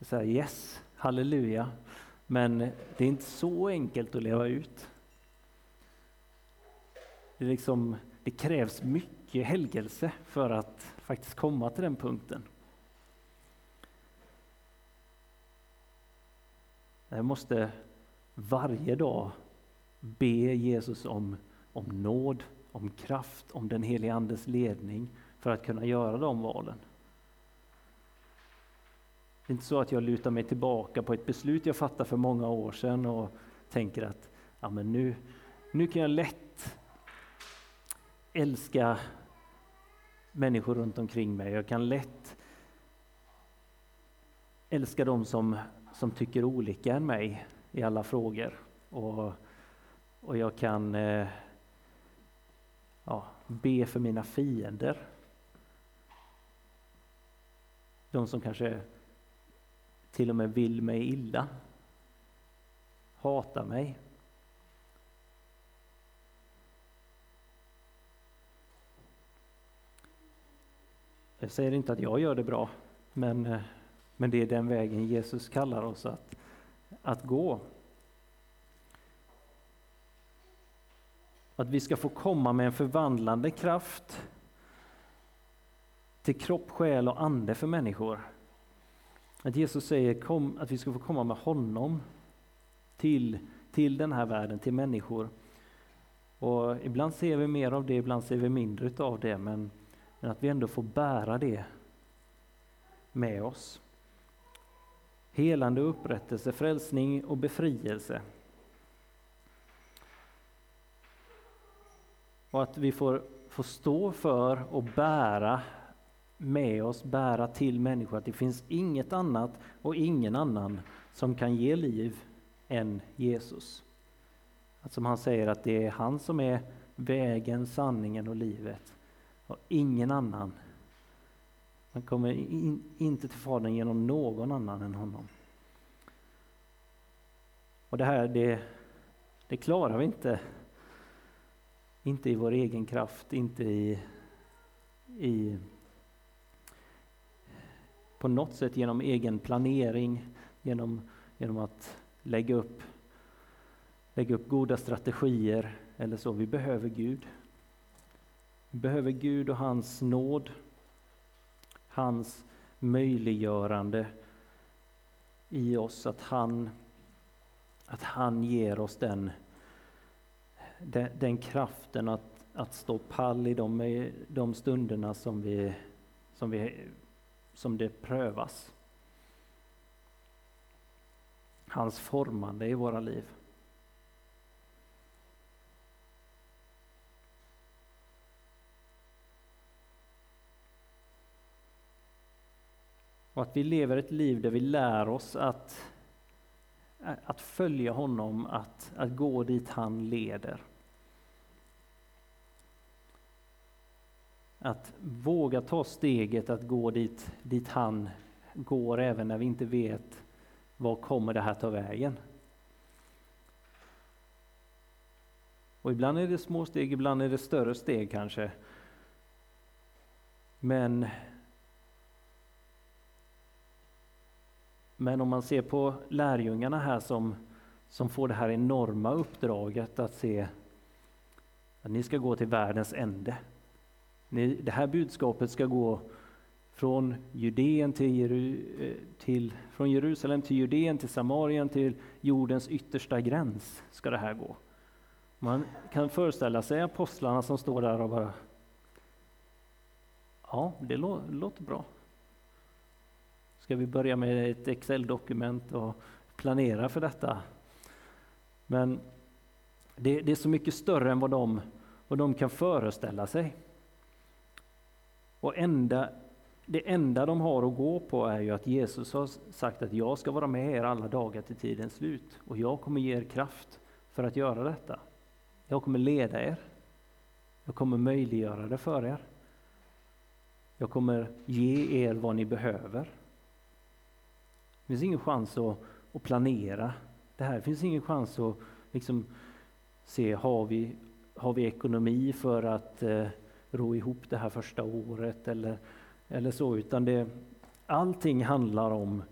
Så 0.01 0.17
här, 0.17 0.25
yes, 0.25 0.83
halleluja. 0.97 1.71
Men 2.27 2.59
det 2.97 3.05
är 3.05 3.09
inte 3.09 3.23
så 3.23 3.69
enkelt 3.69 4.15
att 4.15 4.23
leva 4.23 4.47
ut. 4.47 4.89
Det 7.39 7.45
är 7.45 7.49
liksom 7.49 7.97
det 8.25 8.31
krävs 8.31 8.83
mycket 8.83 9.47
helgelse 9.47 10.13
för 10.25 10.51
att 10.51 10.95
faktiskt 11.03 11.35
komma 11.35 11.71
till 11.71 11.83
den 11.83 11.97
punkten. 11.97 12.43
Jag 17.09 17.25
måste 17.25 17.71
varje 18.35 18.95
dag 18.95 19.31
be 20.03 20.55
Jesus 20.55 21.05
om, 21.05 21.37
om 21.73 22.03
nåd, 22.03 22.45
om 22.73 22.91
kraft, 22.91 23.51
om 23.53 23.69
den 23.69 23.83
helige 23.83 24.15
Andes 24.15 24.47
ledning 24.47 25.09
för 25.39 25.51
att 25.51 25.65
kunna 25.65 25.85
göra 25.85 26.19
de 26.19 26.43
valen. 26.43 26.79
Det 29.47 29.51
är 29.51 29.53
inte 29.53 29.65
så 29.65 29.81
att 29.81 29.93
jag 29.93 30.03
lutar 30.03 30.31
mig 30.31 30.45
tillbaka 30.45 31.03
på 31.03 31.15
ett 31.15 31.27
beslut 31.27 31.67
jag 31.67 31.77
fattade 31.77 32.09
för 32.09 32.17
många 32.17 32.49
år 32.49 32.73
sedan 32.73 33.07
och 33.07 33.37
tänker 33.71 34.03
att 34.03 34.31
ja, 34.61 34.71
men 34.71 34.93
nu, 34.93 35.15
nu 35.73 35.87
kan 35.87 36.03
jag 36.03 36.11
lätt 36.11 36.77
älska 38.33 38.99
människor 40.33 40.75
runt 40.75 40.99
omkring 40.99 41.37
mig. 41.37 41.53
Jag 41.53 41.67
kan 41.67 41.89
lätt 41.89 42.37
älska 44.71 45.05
dem 45.05 45.25
som, 45.25 45.59
som 45.95 46.11
tycker 46.11 46.45
olika 46.45 46.97
än 46.97 47.07
mig 47.07 47.47
i 47.73 47.83
alla 47.83 48.03
frågor. 48.03 48.55
Och, 48.91 49.33
och 50.23 50.37
jag 50.37 50.57
kan 50.57 50.95
eh, 50.95 51.29
ja, 53.05 53.27
be 53.47 53.87
för 53.87 54.01
mina 54.01 54.23
fiender. 54.23 55.07
De 58.11 58.27
som 58.27 58.41
kanske 58.41 58.81
till 60.11 60.31
och 60.31 60.37
med 60.37 60.55
vill 60.55 60.83
mig 60.83 61.09
illa, 61.09 61.49
hatar 63.17 63.65
mig. 63.65 63.99
Jag 71.39 71.51
säger 71.51 71.73
inte 71.73 71.93
att 71.93 72.01
jag 72.01 72.21
gör 72.21 72.35
det 72.35 72.45
bra, 72.45 72.71
men, 73.13 73.47
eh, 73.47 73.61
men 74.17 74.31
det 74.31 74.43
är 74.43 74.47
den 74.47 74.69
vägen 74.69 75.07
Jesus 75.07 75.49
kallar 75.49 75.83
oss 75.83 76.07
att, 76.07 76.35
att 77.03 77.23
gå. 77.23 77.61
Att 81.57 81.69
vi 81.69 81.81
ska 81.81 81.97
få 81.97 82.09
komma 82.09 82.53
med 82.53 82.67
en 82.67 82.73
förvandlande 82.73 83.51
kraft 83.51 84.23
till 86.23 86.39
kropp, 86.41 86.71
själ 86.71 87.09
och 87.09 87.23
ande 87.23 87.55
för 87.55 87.67
människor. 87.67 88.21
Att 89.43 89.57
Jesus 89.57 89.87
säger 89.87 90.21
kom, 90.21 90.59
att 90.61 90.71
vi 90.71 90.79
ska 90.79 90.93
få 90.93 90.99
komma 90.99 91.25
med 91.25 91.37
honom 91.37 92.03
till, 92.97 93.39
till 93.73 93.97
den 93.97 94.13
här 94.13 94.27
världen, 94.27 94.59
till 94.59 94.73
människor. 94.73 95.29
Och 96.39 96.77
ibland 96.83 97.15
ser 97.15 97.37
vi 97.37 97.47
mer 97.47 97.73
av 97.73 97.87
det, 97.87 97.95
ibland 97.95 98.25
ser 98.25 98.37
vi 98.37 98.49
mindre 98.49 99.05
av 99.05 99.21
det, 99.21 99.39
men 99.39 99.71
men 100.23 100.31
att 100.31 100.43
vi 100.43 100.49
ändå 100.49 100.69
får 100.69 100.83
bära 100.83 101.39
det 101.39 101.65
med 103.13 103.43
oss. 103.43 103.81
Helande 105.33 105.81
upprättelse, 105.81 106.53
frälsning 106.53 107.25
och 107.25 107.37
befrielse. 107.37 108.21
Och 112.53 112.63
att 112.63 112.79
vi 112.79 112.93
får, 112.93 113.23
får 113.49 113.63
stå 113.63 114.13
för 114.13 114.75
och 114.75 114.83
bära 114.83 115.61
med 116.37 116.85
oss, 116.85 117.05
bära 117.05 117.49
till 117.49 117.81
människor 117.81 118.19
att 118.19 118.25
det 118.25 118.33
finns 118.33 118.65
inget 118.69 119.13
annat 119.13 119.51
och 119.83 119.97
ingen 119.97 120.37
annan 120.37 120.81
som 121.13 121.35
kan 121.35 121.57
ge 121.57 121.77
liv 121.77 122.17
än 122.69 123.01
Jesus. 123.17 123.83
Att 124.83 124.93
som 124.93 125.07
han 125.07 125.19
säger 125.19 125.47
att 125.47 125.65
det 125.65 125.87
är 125.87 125.91
han 125.91 126.19
som 126.19 126.41
är 126.41 126.61
vägen, 126.97 127.67
sanningen 127.67 128.29
och 128.29 128.37
livet 128.37 128.95
och 129.47 129.57
ingen 129.69 130.11
annan. 130.11 130.53
Man 131.93 132.03
kommer 132.03 132.31
in, 132.31 132.83
inte 132.99 133.29
till 133.29 133.39
Fadern 133.39 133.75
genom 133.75 134.07
någon 134.07 134.53
annan 134.53 134.83
än 134.83 134.95
honom. 134.95 135.29
Och 137.89 137.99
det 137.99 138.05
här, 138.05 138.29
det, 138.29 138.59
det 139.49 139.57
klarar 139.57 139.99
vi 139.99 140.05
inte. 140.05 140.41
Inte 142.03 142.31
i 142.31 142.35
vår 142.35 142.53
egen 142.53 142.87
kraft, 142.87 143.33
inte 143.33 143.65
i, 143.65 143.99
i, 145.19 145.59
på 148.19 148.29
något 148.29 148.55
sätt 148.55 148.77
genom 148.77 149.01
egen 149.01 149.39
planering, 149.39 150.25
genom, 150.63 151.01
genom 151.39 151.59
att 151.59 151.97
lägga 152.23 152.55
upp, 152.55 152.83
lägga 154.15 154.35
upp 154.35 154.49
goda 154.49 154.77
strategier 154.77 155.79
eller 155.97 156.17
så. 156.17 156.33
Vi 156.33 156.47
behöver 156.47 156.89
Gud. 156.89 157.27
Vi 158.71 158.79
behöver 158.79 159.11
Gud 159.11 159.51
och 159.51 159.57
hans 159.57 160.03
nåd, 160.03 160.51
hans 161.89 162.45
möjliggörande 162.79 164.07
i 165.49 165.77
oss, 165.77 166.07
att 166.07 166.21
han, 166.21 166.71
att 167.87 168.03
han 168.03 168.45
ger 168.45 168.81
oss 168.81 168.97
den, 168.97 169.31
den, 170.85 171.09
den 171.19 171.39
kraften 171.39 172.09
att, 172.09 172.45
att 172.55 172.75
stå 172.75 172.99
pall 172.99 173.47
i 173.47 173.55
de, 173.55 174.11
de 174.29 174.55
stunderna 174.55 175.15
som, 175.15 175.43
vi, 175.43 175.75
som, 176.35 176.51
vi, 176.51 176.87
som 177.55 177.79
det 177.79 178.03
prövas. 178.03 178.73
Hans 181.69 181.99
formande 181.99 182.67
i 182.67 182.75
våra 182.75 183.01
liv. 183.01 183.25
Och 193.35 193.43
att 193.43 193.57
vi 193.57 193.65
lever 193.65 193.97
ett 193.97 194.11
liv 194.11 194.41
där 194.41 194.51
vi 194.51 194.61
lär 194.61 195.09
oss 195.09 195.37
att, 195.37 195.93
att 197.25 197.41
följa 197.41 197.93
honom, 197.93 198.47
att, 198.47 198.93
att 198.97 199.17
gå 199.17 199.45
dit 199.45 199.69
han 199.69 200.09
leder. 200.09 200.61
Att 204.63 204.93
våga 205.01 205.61
ta 205.61 205.85
steget 205.85 206.51
att 206.51 206.63
gå 206.63 206.91
dit, 206.91 207.33
dit 207.43 207.69
han 207.69 208.09
går 208.55 209.01
även 209.01 209.29
när 209.29 209.39
vi 209.39 209.45
inte 209.45 209.65
vet 209.65 210.23
var 210.77 210.97
kommer 210.97 211.35
det 211.35 211.41
här 211.41 211.55
ta 211.55 211.71
vägen. 211.71 212.19
Och 215.83 215.93
ibland 215.93 216.19
är 216.19 216.29
det 216.29 216.39
små 216.39 216.67
steg, 216.67 216.93
ibland 216.93 217.23
är 217.23 217.29
det 217.29 217.39
större 217.39 217.75
steg 217.75 218.11
kanske. 218.11 218.51
Men 220.61 221.07
Men 225.03 225.21
om 225.21 225.29
man 225.29 225.43
ser 225.43 225.63
på 225.63 225.95
lärjungarna 226.09 226.79
här 226.79 227.01
som, 227.01 227.35
som 227.89 228.09
får 228.09 228.29
det 228.29 228.35
här 228.35 228.49
enorma 228.49 229.13
uppdraget 229.13 229.99
att 229.99 230.15
se 230.15 230.49
att 231.83 231.91
ni 231.91 232.03
ska 232.03 232.19
gå 232.19 232.37
till 232.37 232.47
världens 232.47 232.93
ände. 232.93 233.37
Det 234.33 234.71
här 234.71 234.87
budskapet 234.87 235.51
ska 235.51 235.67
gå 235.67 236.01
från 236.73 237.15
Judeen 237.33 237.93
till, 237.93 238.55
eh, 238.81 238.93
till, 239.19 239.53
från 239.73 239.91
Jerusalem 239.91 240.43
till 240.43 240.57
Judeen 240.57 240.99
till 240.99 241.09
Samarien 241.09 241.69
till 241.69 241.95
jordens 242.21 242.69
yttersta 242.69 243.21
gräns 243.21 243.83
ska 243.91 244.11
det 244.11 244.19
här 244.19 244.35
gå. 244.35 244.57
Man 245.39 245.65
kan 245.93 246.09
föreställa 246.09 246.63
sig 246.63 246.81
apostlarna 246.81 247.43
som 247.43 247.59
står 247.59 247.83
där 247.83 248.01
och 248.01 248.11
bara 248.11 248.33
Ja, 250.51 250.73
det 250.81 250.97
låter 250.97 251.63
bra. 251.63 251.85
Ska 253.59 253.77
vi 253.77 253.87
börja 253.87 254.17
med 254.17 254.51
ett 254.51 254.69
Excel-dokument 254.69 255.73
och 255.73 255.95
planera 256.37 256.89
för 256.89 257.01
detta? 257.01 257.39
Men 258.67 259.01
det, 259.97 260.21
det, 260.21 260.33
är 260.33 260.37
så 260.37 260.49
mycket 260.49 260.75
större 260.75 261.13
än 261.13 261.21
vad 261.21 261.31
de, 261.31 261.61
vad 262.09 262.19
de 262.19 262.35
kan 262.35 262.51
föreställa 262.51 263.27
sig. 263.27 263.57
Och 265.43 265.59
enda, 265.59 266.09
det 266.67 266.91
enda 266.91 267.27
de 267.27 267.41
har 267.41 267.69
att 267.69 267.77
gå 267.77 268.01
på 268.01 268.27
är 268.27 268.41
ju 268.41 268.51
att 268.51 268.67
Jesus 268.67 269.13
har 269.13 269.27
sagt 269.53 269.83
att 269.83 269.93
jag 269.93 270.19
ska 270.19 270.31
vara 270.31 270.47
med 270.47 270.77
er 270.77 270.85
alla 270.85 271.09
dagar 271.09 271.43
till 271.43 271.57
tidens 271.57 271.95
slut 271.95 272.41
och 272.47 272.57
jag 272.57 272.81
kommer 272.81 273.01
ge 273.01 273.17
er 273.17 273.25
kraft 273.25 273.81
för 274.13 274.25
att 274.25 274.37
göra 274.37 274.65
detta. 274.65 275.01
Jag 275.69 275.83
kommer 275.83 275.99
leda 275.99 276.43
er. 276.43 276.57
Jag 277.65 277.75
kommer 277.75 277.97
möjliggöra 277.97 278.67
det 278.67 278.79
för 278.79 279.05
er. 279.05 279.19
Jag 280.77 280.91
kommer 280.91 281.27
ge 281.47 282.05
er 282.05 282.15
vad 282.15 282.37
ni 282.37 282.45
behöver. 282.45 283.11
Det 284.81 284.87
finns 284.87 285.03
ingen 285.03 285.21
chans 285.21 285.59
att, 285.59 285.79
att 286.13 286.23
planera 286.23 286.93
det 287.37 287.45
här. 287.45 287.55
Det 287.55 287.63
finns 287.63 287.85
ingen 287.85 288.03
chans 288.03 288.39
att 288.39 288.57
liksom 288.91 289.27
se, 290.05 290.33
har 290.33 290.67
vi, 290.67 290.97
har 291.35 291.53
vi 291.53 291.65
ekonomi 291.65 292.33
för 292.33 292.63
att 292.63 293.03
eh, 293.03 293.27
ro 293.73 293.95
ihop 293.95 294.31
det 294.31 294.37
här 294.37 294.51
första 294.51 294.83
året 294.83 295.49
eller, 295.49 295.79
eller 296.29 296.51
så, 296.51 296.77
utan 296.77 297.05
det, 297.05 297.27
allting 297.87 298.45
handlar 298.45 298.91
om 298.91 299.23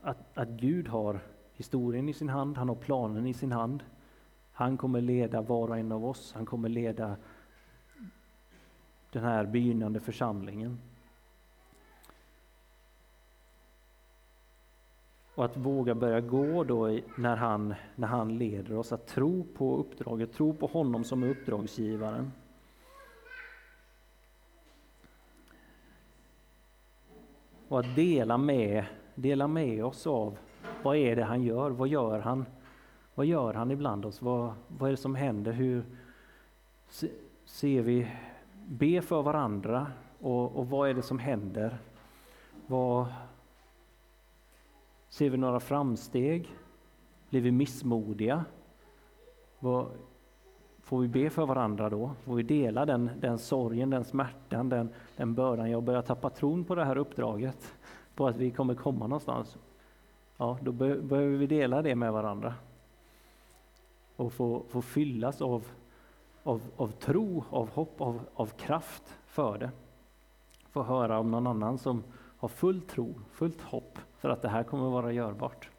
att, 0.00 0.38
att 0.38 0.48
Gud 0.48 0.88
har 0.88 1.20
historien 1.54 2.08
i 2.08 2.12
sin 2.12 2.28
hand, 2.28 2.56
han 2.56 2.68
har 2.68 2.76
planen 2.76 3.26
i 3.26 3.34
sin 3.34 3.52
hand. 3.52 3.82
Han 4.52 4.76
kommer 4.76 5.00
leda 5.00 5.42
var 5.42 5.68
och 5.68 5.78
en 5.78 5.92
av 5.92 6.04
oss, 6.04 6.32
han 6.32 6.46
kommer 6.46 6.68
leda 6.68 7.16
den 9.12 9.24
här 9.24 9.46
begynnande 9.46 10.00
församlingen. 10.00 10.78
Och 15.34 15.44
att 15.44 15.56
våga 15.56 15.94
börja 15.94 16.20
gå 16.20 16.64
då 16.64 16.98
när 17.16 17.36
han, 17.36 17.74
när 17.96 18.08
han 18.08 18.38
leder 18.38 18.76
oss, 18.76 18.92
att 18.92 19.06
tro 19.06 19.44
på 19.44 19.76
uppdraget, 19.76 20.32
tro 20.32 20.54
på 20.54 20.66
honom 20.66 21.04
som 21.04 21.22
är 21.22 21.28
uppdragsgivaren. 21.28 22.32
Och 27.72 27.80
att 27.80 27.96
dela 27.96 28.38
med, 28.38 28.84
dela 29.14 29.48
med 29.48 29.84
oss 29.84 30.06
av 30.06 30.38
vad 30.82 30.96
är 30.96 31.16
det 31.16 31.24
han 31.24 31.42
gör, 31.42 31.70
vad 31.70 31.88
gör 31.88 32.18
han? 32.18 32.46
Vad 33.14 33.26
gör 33.26 33.54
han 33.54 33.70
ibland 33.70 34.04
oss? 34.04 34.22
Vad, 34.22 34.52
vad 34.68 34.88
är 34.88 34.90
det 34.90 34.96
som 34.96 35.14
händer? 35.14 35.52
Hur 35.52 35.84
ser 37.44 37.82
vi, 37.82 38.08
be 38.66 39.02
för 39.02 39.22
varandra 39.22 39.86
och, 40.20 40.56
och 40.56 40.68
vad 40.68 40.88
är 40.88 40.94
det 40.94 41.02
som 41.02 41.18
händer? 41.18 41.78
Vad, 42.66 43.06
Ser 45.08 45.30
vi 45.30 45.36
några 45.36 45.60
framsteg? 45.60 46.56
Blir 47.30 47.40
vi 47.40 47.50
missmodiga? 47.50 48.44
Får 50.92 51.00
vi 51.00 51.08
be 51.08 51.30
för 51.30 51.46
varandra 51.46 51.90
då? 51.90 52.10
Får 52.24 52.34
vi 52.34 52.42
dela 52.42 52.86
den, 52.86 53.10
den 53.20 53.38
sorgen, 53.38 53.90
den 53.90 54.04
smärtan, 54.04 54.68
den, 54.68 54.88
den 55.16 55.34
bördan? 55.34 55.70
Jag 55.70 55.82
börjar 55.82 56.02
tappa 56.02 56.30
tron 56.30 56.64
på 56.64 56.74
det 56.74 56.84
här 56.84 56.96
uppdraget, 56.96 57.74
på 58.14 58.26
att 58.26 58.36
vi 58.36 58.50
kommer 58.50 58.74
komma 58.74 59.06
någonstans. 59.06 59.56
Ja, 60.36 60.58
då 60.62 60.72
be, 60.72 60.96
behöver 60.96 61.36
vi 61.36 61.46
dela 61.46 61.82
det 61.82 61.94
med 61.94 62.12
varandra 62.12 62.54
och 64.16 64.32
få, 64.32 64.62
få 64.68 64.82
fyllas 64.82 65.42
av, 65.42 65.64
av, 66.42 66.62
av 66.76 66.88
tro, 66.88 67.44
av 67.50 67.70
hopp, 67.70 68.00
av, 68.00 68.20
av 68.34 68.46
kraft 68.46 69.18
för 69.26 69.58
det. 69.58 69.70
Få 70.70 70.82
höra 70.82 71.18
om 71.18 71.30
någon 71.30 71.46
annan 71.46 71.78
som 71.78 72.02
har 72.38 72.48
full 72.48 72.80
tro, 72.80 73.14
fullt 73.30 73.60
hopp 73.60 73.98
för 74.18 74.28
att 74.30 74.42
det 74.42 74.48
här 74.48 74.62
kommer 74.62 74.90
vara 74.90 75.12
görbart. 75.12 75.71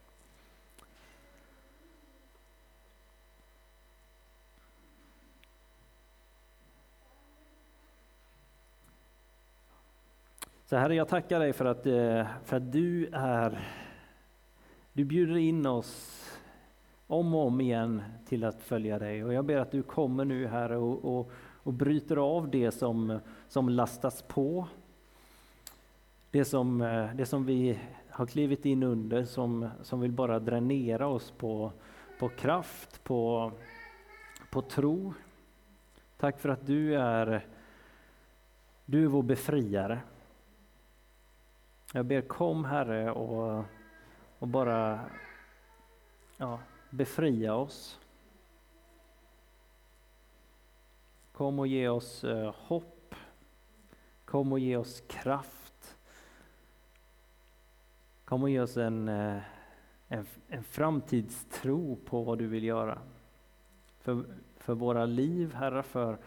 Så 10.74 10.78
Herre, 10.78 10.96
jag 10.96 11.08
tackar 11.08 11.40
dig 11.40 11.54
för 11.54 11.66
att, 11.66 11.86
eh, 11.86 12.28
för 12.44 12.58
att 12.58 12.72
du 12.72 13.10
är 13.12 13.70
du 14.94 15.06
bjuder 15.06 15.38
in 15.38 15.66
oss 15.66 16.24
om 17.08 17.36
och 17.36 17.48
om 17.48 17.62
igen 17.62 18.04
till 18.26 18.44
att 18.44 18.62
följa 18.64 19.00
dig. 19.00 19.24
Och 19.24 19.34
jag 19.34 19.46
ber 19.46 19.58
att 19.58 19.72
du 19.72 19.84
kommer 19.84 20.26
nu 20.26 20.48
Herre 20.48 20.78
och, 20.78 21.20
och, 21.20 21.32
och 21.64 21.74
bryter 21.74 22.18
av 22.18 22.50
det 22.50 22.72
som, 22.72 23.20
som 23.48 23.70
lastas 23.70 24.22
på. 24.22 24.68
Det 26.32 26.46
som, 26.46 26.82
eh, 26.82 27.16
det 27.16 27.26
som 27.26 27.46
vi 27.46 27.80
har 28.10 28.26
klivit 28.26 28.66
in 28.66 28.84
under 28.84 29.24
som, 29.24 29.70
som 29.82 30.02
vill 30.02 30.12
bara 30.12 30.40
dränera 30.40 31.08
oss 31.08 31.32
på, 31.32 31.72
på 32.20 32.30
kraft, 32.30 33.04
på, 33.04 33.52
på 34.52 34.62
tro. 34.62 35.14
Tack 36.18 36.40
för 36.40 36.50
att 36.50 36.66
du 36.66 36.96
är, 36.96 37.46
du 38.86 39.04
är 39.04 39.08
vår 39.08 39.24
befriare. 39.24 40.00
Jag 41.96 42.06
ber 42.06 42.22
kom 42.22 42.66
Herre 42.66 43.12
och, 43.12 43.66
och 44.40 44.48
bara 44.48 45.00
ja, 46.38 46.60
befria 46.90 47.56
oss. 47.56 48.00
Kom 51.32 51.60
och 51.60 51.68
ge 51.68 51.88
oss 51.88 52.24
eh, 52.24 52.56
hopp. 52.58 53.16
Kom 54.26 54.52
och 54.52 54.60
ge 54.60 54.78
oss 54.78 55.04
kraft. 55.08 55.98
Kom 58.26 58.44
och 58.44 58.50
ge 58.50 58.60
oss 58.60 58.78
en, 58.78 59.10
eh, 59.10 59.42
en, 60.08 60.26
en 60.48 60.64
framtidstro 60.64 61.96
på 62.06 62.24
vad 62.24 62.38
du 62.38 62.48
vill 62.48 62.64
göra. 62.64 63.00
För, 64.00 64.26
för 64.58 64.74
våra 64.74 65.06
liv, 65.06 65.54
Herre, 65.54 65.84
för, 65.84 66.18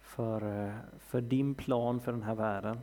för, 0.00 0.66
eh, 0.66 0.74
för 0.98 1.20
din 1.20 1.54
plan 1.54 2.00
för 2.00 2.12
den 2.12 2.22
här 2.22 2.34
världen. 2.34 2.80